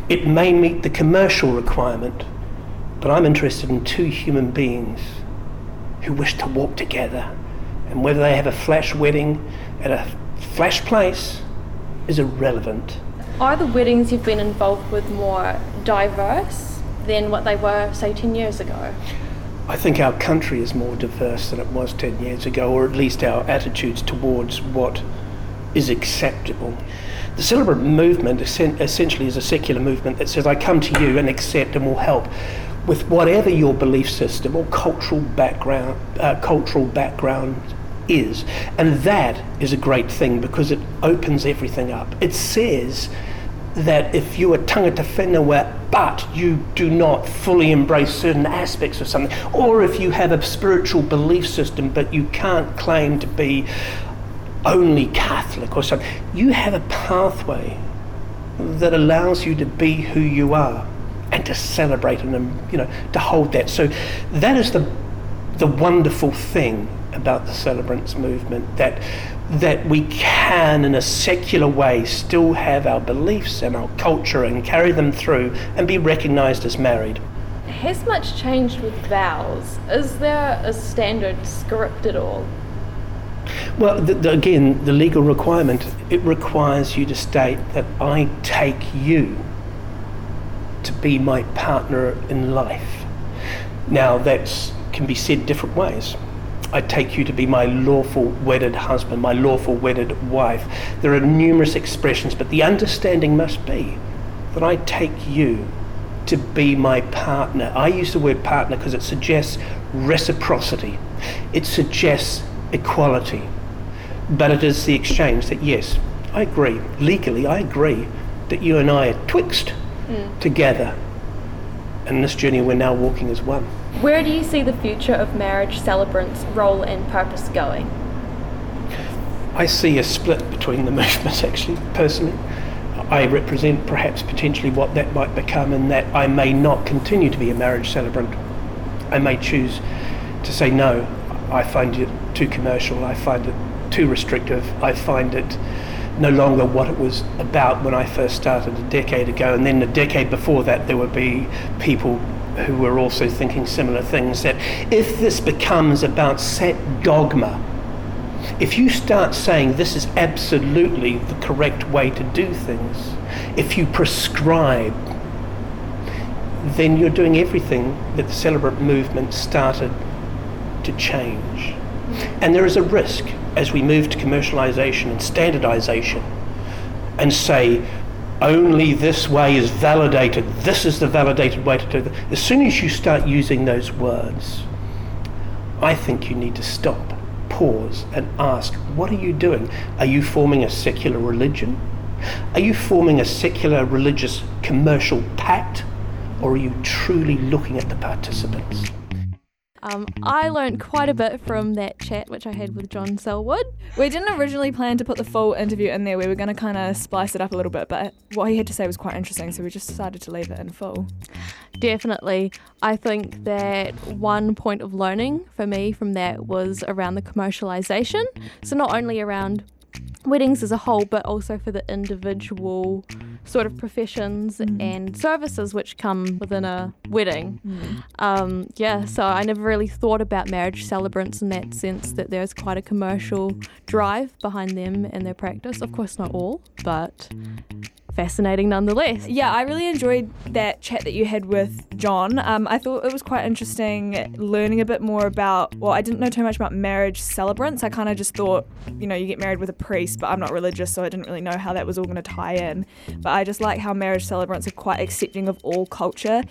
it 0.08 0.26
may 0.26 0.52
meet 0.52 0.82
the 0.82 0.90
commercial 0.90 1.52
requirement, 1.52 2.24
but 3.00 3.10
I'm 3.10 3.24
interested 3.24 3.70
in 3.70 3.84
two 3.84 4.04
human 4.04 4.50
beings 4.50 5.00
who 6.02 6.12
wish 6.12 6.36
to 6.38 6.46
walk 6.46 6.76
together. 6.76 7.34
And 7.88 8.04
whether 8.04 8.20
they 8.20 8.36
have 8.36 8.46
a 8.46 8.52
flash 8.52 8.94
wedding 8.94 9.50
at 9.80 9.90
a 9.90 10.06
flash 10.54 10.82
place 10.82 11.40
is 12.06 12.18
irrelevant. 12.18 13.00
Are 13.40 13.56
the 13.56 13.68
weddings 13.68 14.10
you've 14.10 14.24
been 14.24 14.40
involved 14.40 14.90
with 14.90 15.08
more 15.10 15.60
diverse 15.84 16.80
than 17.06 17.30
what 17.30 17.44
they 17.44 17.54
were, 17.54 17.92
say, 17.94 18.12
10 18.12 18.34
years 18.34 18.58
ago? 18.58 18.92
I 19.68 19.76
think 19.76 20.00
our 20.00 20.12
country 20.18 20.60
is 20.60 20.74
more 20.74 20.96
diverse 20.96 21.50
than 21.50 21.60
it 21.60 21.68
was 21.68 21.92
10 21.92 22.20
years 22.20 22.46
ago, 22.46 22.72
or 22.72 22.84
at 22.84 22.96
least 22.96 23.22
our 23.22 23.48
attitudes 23.48 24.02
towards 24.02 24.60
what 24.60 25.04
is 25.72 25.88
acceptable. 25.88 26.76
The 27.36 27.44
celebrant 27.44 27.84
movement 27.84 28.40
essentially 28.40 29.28
is 29.28 29.36
a 29.36 29.40
secular 29.40 29.80
movement 29.80 30.18
that 30.18 30.28
says, 30.28 30.44
I 30.44 30.56
come 30.56 30.80
to 30.80 31.00
you 31.00 31.16
and 31.16 31.28
accept 31.28 31.76
and 31.76 31.86
will 31.86 31.98
help 31.98 32.26
with 32.88 33.06
whatever 33.08 33.50
your 33.50 33.72
belief 33.72 34.10
system 34.10 34.56
or 34.56 34.64
cultural 34.66 35.20
background, 35.20 35.96
uh, 36.18 36.40
cultural 36.40 36.86
background 36.86 37.54
is. 38.08 38.44
And 38.78 38.94
that 39.00 39.40
is 39.62 39.72
a 39.72 39.76
great 39.76 40.10
thing 40.10 40.40
because 40.40 40.70
it 40.70 40.80
opens 41.02 41.46
everything 41.46 41.92
up. 41.92 42.20
It 42.20 42.34
says 42.34 43.08
that 43.84 44.14
if 44.14 44.38
you 44.38 44.52
are 44.54 44.58
tangata 44.58 45.04
whenua 45.04 45.74
but 45.90 46.26
you 46.34 46.56
do 46.74 46.90
not 46.90 47.26
fully 47.26 47.72
embrace 47.72 48.12
certain 48.12 48.44
aspects 48.46 49.00
of 49.00 49.08
something, 49.08 49.36
or 49.54 49.82
if 49.82 49.98
you 49.98 50.10
have 50.10 50.32
a 50.32 50.42
spiritual 50.42 51.02
belief 51.02 51.48
system 51.48 51.88
but 51.88 52.12
you 52.12 52.24
can't 52.26 52.76
claim 52.76 53.18
to 53.18 53.26
be 53.26 53.64
only 54.64 55.06
Catholic 55.06 55.76
or 55.76 55.82
something, 55.82 56.06
you 56.34 56.50
have 56.50 56.74
a 56.74 56.80
pathway 56.88 57.78
that 58.58 58.92
allows 58.92 59.46
you 59.46 59.54
to 59.54 59.64
be 59.64 59.94
who 59.94 60.20
you 60.20 60.52
are 60.52 60.86
and 61.30 61.46
to 61.46 61.54
celebrate 61.54 62.20
and 62.20 62.34
um, 62.34 62.68
you 62.70 62.78
know 62.78 62.90
to 63.12 63.18
hold 63.18 63.52
that. 63.52 63.70
So 63.70 63.88
that 64.32 64.56
is 64.56 64.72
the 64.72 64.90
the 65.56 65.66
wonderful 65.66 66.32
thing 66.32 66.88
about 67.12 67.46
the 67.46 67.52
celebrants 67.52 68.14
movement 68.14 68.76
that 68.76 69.02
that 69.50 69.86
we 69.86 70.02
can 70.06 70.84
in 70.84 70.94
a 70.94 71.00
secular 71.00 71.66
way 71.66 72.04
still 72.04 72.52
have 72.52 72.86
our 72.86 73.00
beliefs 73.00 73.62
and 73.62 73.74
our 73.74 73.88
culture 73.96 74.44
and 74.44 74.62
carry 74.62 74.92
them 74.92 75.10
through 75.10 75.50
and 75.76 75.88
be 75.88 75.96
recognized 75.96 76.66
as 76.66 76.76
married. 76.76 77.18
Has 77.66 78.04
much 78.04 78.36
changed 78.36 78.80
with 78.80 78.94
vows? 79.06 79.78
Is 79.88 80.18
there 80.18 80.60
a 80.62 80.72
standard 80.72 81.46
script 81.46 82.04
at 82.04 82.14
all? 82.14 82.46
Well, 83.78 84.00
the, 84.02 84.14
the, 84.14 84.32
again, 84.32 84.84
the 84.84 84.92
legal 84.92 85.22
requirement 85.22 85.86
it 86.10 86.20
requires 86.20 86.96
you 86.96 87.06
to 87.06 87.14
state 87.14 87.58
that 87.72 87.86
I 88.00 88.28
take 88.42 88.94
you 88.94 89.38
to 90.82 90.92
be 90.92 91.18
my 91.18 91.42
partner 91.54 92.16
in 92.28 92.54
life. 92.54 93.04
Now, 93.88 94.18
that 94.18 94.72
can 94.92 95.06
be 95.06 95.14
said 95.14 95.46
different 95.46 95.76
ways. 95.76 96.16
I 96.72 96.82
take 96.82 97.16
you 97.16 97.24
to 97.24 97.32
be 97.32 97.46
my 97.46 97.64
lawful 97.64 98.24
wedded 98.24 98.74
husband, 98.74 99.22
my 99.22 99.32
lawful 99.32 99.74
wedded 99.74 100.30
wife. 100.30 100.66
There 101.00 101.14
are 101.14 101.20
numerous 101.20 101.74
expressions, 101.74 102.34
but 102.34 102.50
the 102.50 102.62
understanding 102.62 103.36
must 103.36 103.64
be 103.64 103.96
that 104.52 104.62
I 104.62 104.76
take 104.76 105.28
you 105.28 105.66
to 106.26 106.36
be 106.36 106.76
my 106.76 107.00
partner. 107.00 107.72
I 107.74 107.88
use 107.88 108.12
the 108.12 108.18
word 108.18 108.44
partner 108.44 108.76
because 108.76 108.92
it 108.92 109.02
suggests 109.02 109.56
reciprocity, 109.94 110.98
it 111.54 111.64
suggests 111.64 112.42
equality, 112.72 113.42
but 114.28 114.50
it 114.50 114.62
is 114.62 114.84
the 114.84 114.94
exchange 114.94 115.46
that, 115.46 115.62
yes, 115.62 115.98
I 116.34 116.42
agree, 116.42 116.80
legally, 117.00 117.46
I 117.46 117.60
agree 117.60 118.06
that 118.50 118.62
you 118.62 118.76
and 118.76 118.90
I 118.90 119.08
are 119.08 119.26
twixt 119.26 119.70
hmm. 119.70 120.38
together. 120.38 120.94
And 122.04 122.22
this 122.22 122.34
journey 122.34 122.60
we're 122.60 122.74
now 122.74 122.94
walking 122.94 123.30
as 123.30 123.40
one. 123.40 123.66
Where 124.00 124.22
do 124.22 124.30
you 124.30 124.44
see 124.44 124.62
the 124.62 124.74
future 124.74 125.14
of 125.14 125.34
marriage 125.34 125.80
celebrants' 125.80 126.44
role 126.54 126.84
and 126.84 127.04
purpose 127.08 127.48
going? 127.48 127.90
I 129.56 129.66
see 129.66 129.98
a 129.98 130.04
split 130.04 130.48
between 130.52 130.84
the 130.84 130.92
movements, 130.92 131.42
actually, 131.44 131.78
personally. 131.94 132.38
I 133.10 133.26
represent 133.26 133.88
perhaps 133.88 134.22
potentially 134.22 134.70
what 134.70 134.94
that 134.94 135.12
might 135.14 135.34
become, 135.34 135.72
in 135.72 135.88
that 135.88 136.14
I 136.14 136.28
may 136.28 136.52
not 136.52 136.86
continue 136.86 137.28
to 137.28 137.36
be 137.36 137.50
a 137.50 137.54
marriage 137.54 137.90
celebrant. 137.90 138.32
I 139.10 139.18
may 139.18 139.36
choose 139.36 139.80
to 140.44 140.52
say, 140.52 140.70
no, 140.70 141.04
I 141.50 141.64
find 141.64 141.96
it 141.96 142.08
too 142.36 142.46
commercial, 142.46 143.04
I 143.04 143.14
find 143.14 143.46
it 143.46 143.54
too 143.90 144.06
restrictive, 144.06 144.64
I 144.80 144.92
find 144.92 145.34
it 145.34 145.58
no 146.20 146.30
longer 146.30 146.64
what 146.64 146.88
it 146.88 147.00
was 147.00 147.22
about 147.40 147.82
when 147.82 147.94
I 147.94 148.06
first 148.06 148.36
started 148.36 148.78
a 148.78 148.90
decade 148.90 149.28
ago. 149.28 149.54
And 149.54 149.66
then 149.66 149.82
a 149.82 149.86
decade 149.88 150.30
before 150.30 150.62
that, 150.64 150.86
there 150.86 150.96
would 150.96 151.12
be 151.12 151.48
people 151.80 152.20
who 152.64 152.76
were 152.76 152.98
also 152.98 153.28
thinking 153.28 153.66
similar 153.66 154.02
things 154.02 154.42
that 154.42 154.56
if 154.92 155.18
this 155.18 155.40
becomes 155.40 156.02
about 156.02 156.40
set 156.40 157.02
dogma, 157.02 157.64
if 158.60 158.78
you 158.78 158.88
start 158.88 159.34
saying 159.34 159.76
this 159.76 159.94
is 159.94 160.06
absolutely 160.16 161.18
the 161.18 161.34
correct 161.34 161.88
way 161.90 162.10
to 162.10 162.24
do 162.32 162.52
things, 162.52 163.14
if 163.56 163.76
you 163.76 163.86
prescribe, 163.86 164.94
then 166.76 166.96
you're 166.96 167.10
doing 167.10 167.38
everything 167.38 167.96
that 168.16 168.26
the 168.26 168.32
celebrant 168.32 168.80
movement 168.80 169.32
started 169.32 169.92
to 170.84 170.92
change. 170.96 171.74
And 172.40 172.54
there 172.54 172.66
is 172.66 172.76
a 172.76 172.82
risk 172.82 173.26
as 173.56 173.72
we 173.72 173.82
move 173.82 174.08
to 174.10 174.18
commercialization 174.18 175.10
and 175.10 175.22
standardization 175.22 176.22
and 177.18 177.32
say, 177.32 177.84
only 178.40 178.94
this 178.94 179.28
way 179.28 179.56
is 179.56 179.70
validated, 179.70 180.46
this 180.60 180.84
is 180.84 181.00
the 181.00 181.08
validated 181.08 181.64
way 181.64 181.78
to 181.78 181.86
do 181.86 181.98
it. 181.98 182.12
As 182.30 182.42
soon 182.42 182.62
as 182.62 182.82
you 182.82 182.88
start 182.88 183.26
using 183.26 183.64
those 183.64 183.92
words, 183.92 184.62
I 185.80 185.94
think 185.94 186.28
you 186.30 186.36
need 186.36 186.56
to 186.56 186.62
stop, 186.62 187.14
pause, 187.48 188.04
and 188.12 188.28
ask, 188.40 188.74
what 188.94 189.10
are 189.10 189.20
you 189.20 189.32
doing? 189.32 189.70
Are 189.98 190.06
you 190.06 190.22
forming 190.22 190.64
a 190.64 190.70
secular 190.70 191.18
religion? 191.18 191.80
Are 192.54 192.60
you 192.60 192.74
forming 192.74 193.20
a 193.20 193.24
secular 193.24 193.84
religious 193.84 194.42
commercial 194.62 195.22
pact? 195.36 195.84
or 196.40 196.52
are 196.52 196.56
you 196.56 196.72
truly 196.82 197.36
looking 197.36 197.78
at 197.78 197.88
the 197.88 197.96
participants? 197.96 198.90
Um, 199.82 200.06
I 200.22 200.48
learned 200.48 200.80
quite 200.80 201.08
a 201.08 201.14
bit 201.14 201.40
from 201.46 201.74
that 201.74 201.98
chat 201.98 202.28
which 202.28 202.46
I 202.46 202.52
had 202.52 202.74
with 202.74 202.90
John 202.90 203.18
Selwood. 203.18 203.64
We 203.96 204.08
didn't 204.08 204.38
originally 204.38 204.72
plan 204.72 204.98
to 204.98 205.04
put 205.04 205.16
the 205.16 205.24
full 205.24 205.52
interview 205.54 205.90
in 205.90 206.04
there. 206.04 206.18
We 206.18 206.26
were 206.26 206.34
going 206.34 206.48
to 206.48 206.54
kind 206.54 206.76
of 206.76 206.96
splice 206.96 207.34
it 207.34 207.40
up 207.40 207.52
a 207.52 207.56
little 207.56 207.70
bit, 207.70 207.88
but 207.88 208.14
what 208.34 208.50
he 208.50 208.56
had 208.56 208.66
to 208.68 208.72
say 208.72 208.86
was 208.86 208.96
quite 208.96 209.14
interesting, 209.14 209.52
so 209.52 209.62
we 209.62 209.70
just 209.70 209.88
decided 209.88 210.22
to 210.22 210.30
leave 210.30 210.50
it 210.50 210.58
in 210.58 210.70
full. 210.70 211.06
Definitely. 211.78 212.52
I 212.82 212.96
think 212.96 213.44
that 213.44 213.94
one 214.06 214.54
point 214.54 214.82
of 214.82 214.94
learning 214.94 215.44
for 215.54 215.66
me 215.66 215.92
from 215.92 216.14
that 216.14 216.46
was 216.46 216.82
around 216.88 217.14
the 217.14 217.22
commercialization. 217.22 218.24
So, 218.62 218.76
not 218.76 218.94
only 218.94 219.20
around 219.20 219.64
weddings 220.24 220.62
as 220.62 220.72
a 220.72 220.76
whole, 220.76 221.04
but 221.04 221.24
also 221.24 221.58
for 221.58 221.70
the 221.70 221.84
individual 221.90 223.04
sort 223.48 223.66
of 223.66 223.76
professions 223.76 224.58
Mm. 224.58 224.82
and 224.82 225.16
services 225.16 225.72
which 225.74 225.96
come 225.96 226.38
within 226.38 226.64
a 226.64 226.92
wedding. 227.08 227.60
Mm. 227.66 228.02
Um, 228.18 228.66
yeah, 228.76 229.04
so 229.04 229.22
I 229.22 229.42
never 229.42 229.62
really 229.62 229.86
thought 229.88 230.20
about 230.20 230.50
marriage 230.50 230.84
celebrants 230.84 231.40
in 231.42 231.48
that 231.50 231.74
sense 231.74 232.12
that 232.12 232.30
there's 232.30 232.52
quite 232.52 232.76
a 232.76 232.82
commercial 232.82 233.52
drive 233.86 234.38
behind 234.40 234.76
them 234.76 235.06
and 235.12 235.24
their 235.24 235.34
practice. 235.34 235.80
Of 235.80 235.92
course, 235.92 236.18
not 236.18 236.32
all, 236.32 236.60
but 236.84 237.28
fascinating 238.22 238.68
nonetheless. 238.68 239.28
Yeah, 239.28 239.52
I 239.52 239.62
really 239.62 239.86
enjoyed 239.86 240.28
that 240.52 240.80
chat 240.80 241.04
that 241.04 241.12
you 241.12 241.24
had 241.24 241.44
with 241.44 241.96
John. 241.96 242.40
Um, 242.40 242.66
I 242.66 242.76
thought 242.76 243.04
it 243.04 243.12
was 243.12 243.22
quite 243.22 243.44
interesting 243.46 244.34
learning 244.36 244.80
a 244.80 244.84
bit 244.84 245.00
more 245.00 245.24
about. 245.26 245.72
Well, 245.76 245.92
I 245.92 246.02
didn't 246.02 246.18
know 246.18 246.28
too 246.28 246.42
much 246.42 246.56
about 246.56 246.72
marriage 246.74 247.20
celebrants. 247.22 247.84
I 247.84 247.90
kind 247.90 248.08
of 248.08 248.16
just 248.16 248.34
thought, 248.34 248.66
you 248.98 249.06
know, 249.06 249.14
you 249.14 249.26
get 249.28 249.38
married 249.38 249.60
with 249.60 249.68
a 249.68 249.72
priest, 249.72 250.18
but 250.18 250.30
I'm 250.30 250.40
not 250.40 250.50
religious, 250.50 250.92
so 250.92 251.04
I 251.04 251.08
didn't 251.08 251.26
really 251.26 251.40
know 251.40 251.56
how 251.56 251.72
that 251.74 251.86
was 251.86 251.96
all 251.96 252.06
going 252.06 252.16
to 252.16 252.22
tie 252.22 252.54
in. 252.54 252.84
But 253.18 253.30
I 253.30 253.44
just 253.44 253.60
like 253.60 253.78
how 253.78 253.94
marriage 253.94 254.24
celebrants 254.26 254.66
are 254.66 254.72
quite 254.72 254.98
accepting 254.98 255.48
of 255.48 255.56
all 255.62 255.86
culture, 255.86 256.42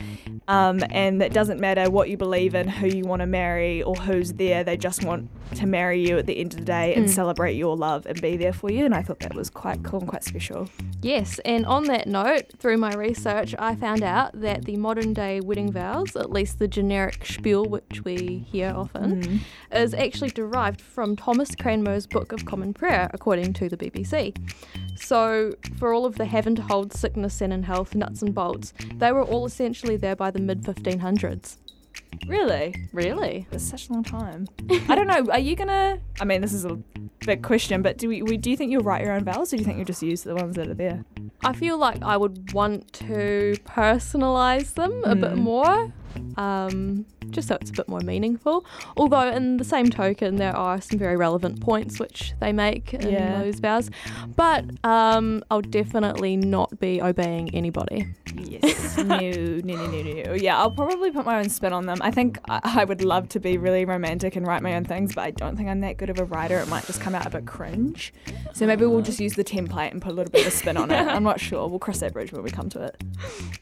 um, 0.47 0.81
and 0.91 1.21
it 1.21 1.33
doesn't 1.33 1.59
matter 1.59 1.89
what 1.91 2.09
you 2.09 2.15
believe 2.15 2.55
in, 2.55 2.69
who 2.69 2.87
you 2.87 3.03
want 3.03 3.19
to 3.19 3.25
marry, 3.27 3.83
or 3.83 3.93
who's 3.95 4.31
there. 4.33 4.63
They 4.63 4.77
just 4.77 5.03
want 5.03 5.29
to 5.55 5.65
marry 5.65 5.99
you 6.07 6.17
at 6.17 6.27
the 6.27 6.37
end 6.39 6.53
of 6.53 6.59
the 6.59 6.65
day 6.65 6.93
and 6.95 7.05
Mm. 7.07 7.09
celebrate 7.09 7.55
your 7.55 7.75
love 7.75 8.05
and 8.05 8.21
be 8.21 8.37
there 8.37 8.53
for 8.53 8.71
you. 8.71 8.85
And 8.85 8.93
I 8.95 9.01
thought 9.01 9.19
that 9.19 9.33
was 9.33 9.49
quite 9.49 9.83
cool 9.83 9.99
and 9.99 10.07
quite 10.09 10.23
special. 10.23 10.69
Yes, 11.01 11.39
and 11.45 11.56
on 11.65 11.85
that 11.85 12.07
note, 12.07 12.45
through 12.57 12.77
my 12.77 12.93
research, 12.93 13.55
I 13.57 13.75
found 13.75 14.03
out 14.03 14.39
that 14.41 14.65
the 14.65 14.75
modern 14.77 15.13
day 15.13 15.39
wedding 15.41 15.71
vows, 15.71 16.15
at 16.15 16.31
least 16.31 16.59
the 16.59 16.67
generic 16.67 17.25
spiel 17.25 17.65
which 17.65 18.03
we 18.03 18.45
hear 18.51 18.73
often, 18.75 19.21
Mm. 19.21 19.39
is 19.71 19.93
actually 19.93 20.29
derived 20.31 20.81
from 20.81 21.15
Thomas 21.15 21.55
Cranmer's 21.55 22.05
Book 22.07 22.31
of 22.31 22.45
Common 22.45 22.73
Prayer, 22.73 23.09
according 23.13 23.53
to 23.53 23.69
the 23.69 23.77
BBC. 23.77 24.33
So, 24.95 25.53
for 25.77 25.93
all 25.93 26.05
of 26.05 26.15
the 26.17 26.25
having 26.25 26.55
to 26.55 26.61
hold 26.61 26.93
sickness 26.93 27.41
and 27.41 27.53
in 27.53 27.63
health 27.63 27.93
nuts 27.95 28.21
and 28.21 28.33
bolts, 28.33 28.73
they 28.95 29.11
were 29.11 29.23
all 29.23 29.45
essentially 29.45 29.95
there 29.97 30.15
by 30.15 30.31
the 30.31 30.39
mid 30.39 30.63
1500s. 30.63 31.57
Really? 32.27 32.73
Really? 32.93 33.47
It's 33.51 33.63
such 33.63 33.89
a 33.89 33.93
long 33.93 34.03
time. 34.03 34.47
I 34.89 34.95
don't 34.95 35.07
know. 35.07 35.31
Are 35.31 35.39
you 35.39 35.55
gonna? 35.55 35.99
I 36.19 36.25
mean, 36.25 36.41
this 36.41 36.53
is 36.53 36.65
a 36.65 36.75
big 37.25 37.43
question, 37.43 37.81
but 37.81 37.97
do 37.97 38.07
we, 38.09 38.21
we 38.21 38.37
do 38.37 38.49
you 38.49 38.57
think 38.57 38.71
you'll 38.71 38.83
write 38.83 39.03
your 39.03 39.13
own 39.13 39.23
vows, 39.23 39.53
or 39.53 39.57
do 39.57 39.61
you 39.61 39.65
think 39.65 39.77
you'll 39.77 39.85
just 39.85 40.01
use 40.03 40.23
the 40.23 40.35
ones 40.35 40.55
that 40.55 40.67
are 40.67 40.73
there? 40.73 41.05
I 41.43 41.53
feel 41.53 41.77
like 41.77 42.01
I 42.03 42.17
would 42.17 42.51
want 42.53 42.91
to 42.93 43.55
personalize 43.65 44.73
them 44.73 44.93
a 45.05 45.15
bit 45.15 45.33
Mm. 45.33 45.37
more, 45.37 45.93
um, 46.37 47.05
just 47.31 47.47
so 47.47 47.57
it's 47.61 47.69
a 47.69 47.73
bit 47.73 47.87
more 47.87 47.99
meaningful. 48.01 48.65
Although, 48.95 49.29
in 49.31 49.57
the 49.57 49.63
same 49.63 49.89
token, 49.89 50.37
there 50.37 50.55
are 50.55 50.79
some 50.81 50.97
very 50.99 51.15
relevant 51.17 51.59
points 51.61 51.99
which 51.99 52.33
they 52.39 52.51
make 52.53 52.93
in 52.93 53.09
Yeah. 53.09 53.41
those 53.43 53.59
vows. 53.59 53.89
But 54.35 54.65
um, 54.83 55.43
I'll 55.51 55.61
definitely 55.61 56.37
not 56.37 56.79
be 56.79 57.01
obeying 57.01 57.53
anybody. 57.55 58.07
Yes. 58.35 58.97
no, 58.97 59.03
no, 59.19 59.19
no, 59.75 59.87
no, 59.87 60.23
no. 60.23 60.33
Yeah, 60.33 60.57
I'll 60.59 60.71
probably 60.71 61.11
put 61.11 61.25
my 61.25 61.39
own 61.39 61.49
spin 61.49 61.73
on 61.73 61.85
them. 61.85 61.97
I 62.01 62.11
think 62.11 62.39
I, 62.49 62.59
I 62.63 62.83
would 62.85 63.03
love 63.03 63.29
to 63.29 63.39
be 63.39 63.57
really 63.57 63.85
romantic 63.85 64.35
and 64.35 64.45
write 64.45 64.61
my 64.61 64.75
own 64.75 64.85
things, 64.85 65.13
but 65.15 65.21
I 65.23 65.31
don't 65.31 65.55
think 65.57 65.69
I'm 65.69 65.81
that 65.81 65.97
good 65.97 66.09
of 66.09 66.19
a 66.19 66.25
writer. 66.25 66.57
It 66.59 66.67
might 66.67 66.85
just 66.85 67.01
come 67.01 67.15
out 67.15 67.25
a 67.25 67.29
bit 67.29 67.45
cringe. 67.45 68.13
So 68.53 68.65
maybe 68.67 68.85
we'll 68.85 69.01
just 69.01 69.19
use 69.19 69.33
the 69.33 69.43
template 69.43 69.91
and 69.91 70.01
put 70.01 70.11
a 70.11 70.15
little 70.15 70.31
bit 70.31 70.41
of 70.41 70.47
a 70.53 70.55
spin 70.55 70.77
on 70.77 70.91
it. 70.91 70.95
I'm 71.07 71.23
not 71.23 71.39
sure. 71.39 71.67
We'll 71.67 71.79
cross 71.79 71.99
that 71.99 72.13
bridge 72.13 72.31
when 72.31 72.43
we 72.43 72.49
come 72.51 72.69
to 72.69 72.83
it. 72.83 73.03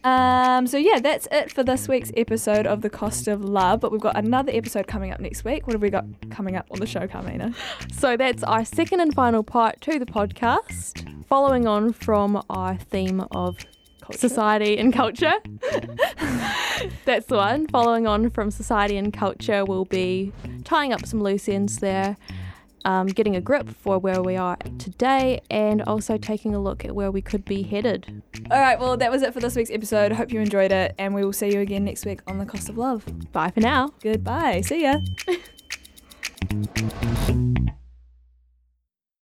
Um, 0.03 0.67
so 0.67 0.77
yeah, 0.77 0.99
that's 0.99 1.27
it 1.31 1.51
for 1.51 1.63
this 1.63 1.87
week's 1.87 2.11
episode 2.17 2.67
of 2.67 2.81
The 2.81 2.89
Cost 2.89 3.27
of 3.27 3.43
Love. 3.55 3.79
But 3.79 3.91
we've 3.91 4.01
got 4.01 4.17
another 4.17 4.51
episode 4.53 4.85
coming 4.85 5.11
up 5.11 5.19
next 5.19 5.43
week. 5.45 5.65
What 5.65 5.73
have 5.73 5.81
we 5.81 5.89
got 5.89 6.05
coming 6.29 6.55
up 6.55 6.67
on 6.69 6.79
the 6.79 6.85
show, 6.85 7.07
Carmina? 7.07 7.53
So 7.93 8.17
that's 8.17 8.43
our 8.43 8.65
second 8.65 8.99
and 8.99 9.15
final 9.15 9.43
part 9.43 9.81
to 9.81 9.97
the 9.97 10.05
podcast, 10.05 11.25
following 11.27 11.65
on 11.65 11.93
from 11.93 12.43
our 12.49 12.75
theme 12.75 13.25
of 13.31 13.57
society 14.11 14.77
and 14.77 14.93
culture. 14.93 15.33
That's 17.05 17.25
the 17.27 17.37
one. 17.37 17.67
Following 17.67 18.05
on 18.07 18.29
from 18.29 18.51
society 18.51 18.97
and 18.97 19.13
culture, 19.13 19.65
we'll 19.65 19.85
be 19.85 20.31
tying 20.63 20.93
up 20.93 21.05
some 21.05 21.23
loose 21.23 21.49
ends 21.49 21.79
there, 21.79 22.17
um, 22.85 23.07
getting 23.07 23.35
a 23.35 23.41
grip 23.41 23.69
for 23.69 23.99
where 23.99 24.21
we 24.21 24.37
are 24.37 24.57
today, 24.77 25.41
and 25.49 25.81
also 25.83 26.17
taking 26.17 26.55
a 26.55 26.59
look 26.59 26.85
at 26.85 26.95
where 26.95 27.11
we 27.11 27.21
could 27.21 27.43
be 27.43 27.63
headed. 27.63 28.21
All 28.49 28.59
right, 28.59 28.79
well, 28.79 28.95
that 28.97 29.11
was 29.11 29.21
it 29.21 29.33
for 29.33 29.39
this 29.39 29.55
week's 29.55 29.71
episode. 29.71 30.13
Hope 30.13 30.31
you 30.31 30.39
enjoyed 30.39 30.71
it, 30.71 30.95
and 30.97 31.13
we 31.13 31.25
will 31.25 31.33
see 31.33 31.51
you 31.53 31.59
again 31.59 31.83
next 31.83 32.05
week 32.05 32.21
on 32.27 32.37
The 32.37 32.45
Cost 32.45 32.69
of 32.69 32.77
Love. 32.77 33.05
Bye 33.33 33.51
for 33.51 33.59
now. 33.59 33.89
Goodbye. 34.01 34.61
See 34.61 34.83
ya. 34.83 34.99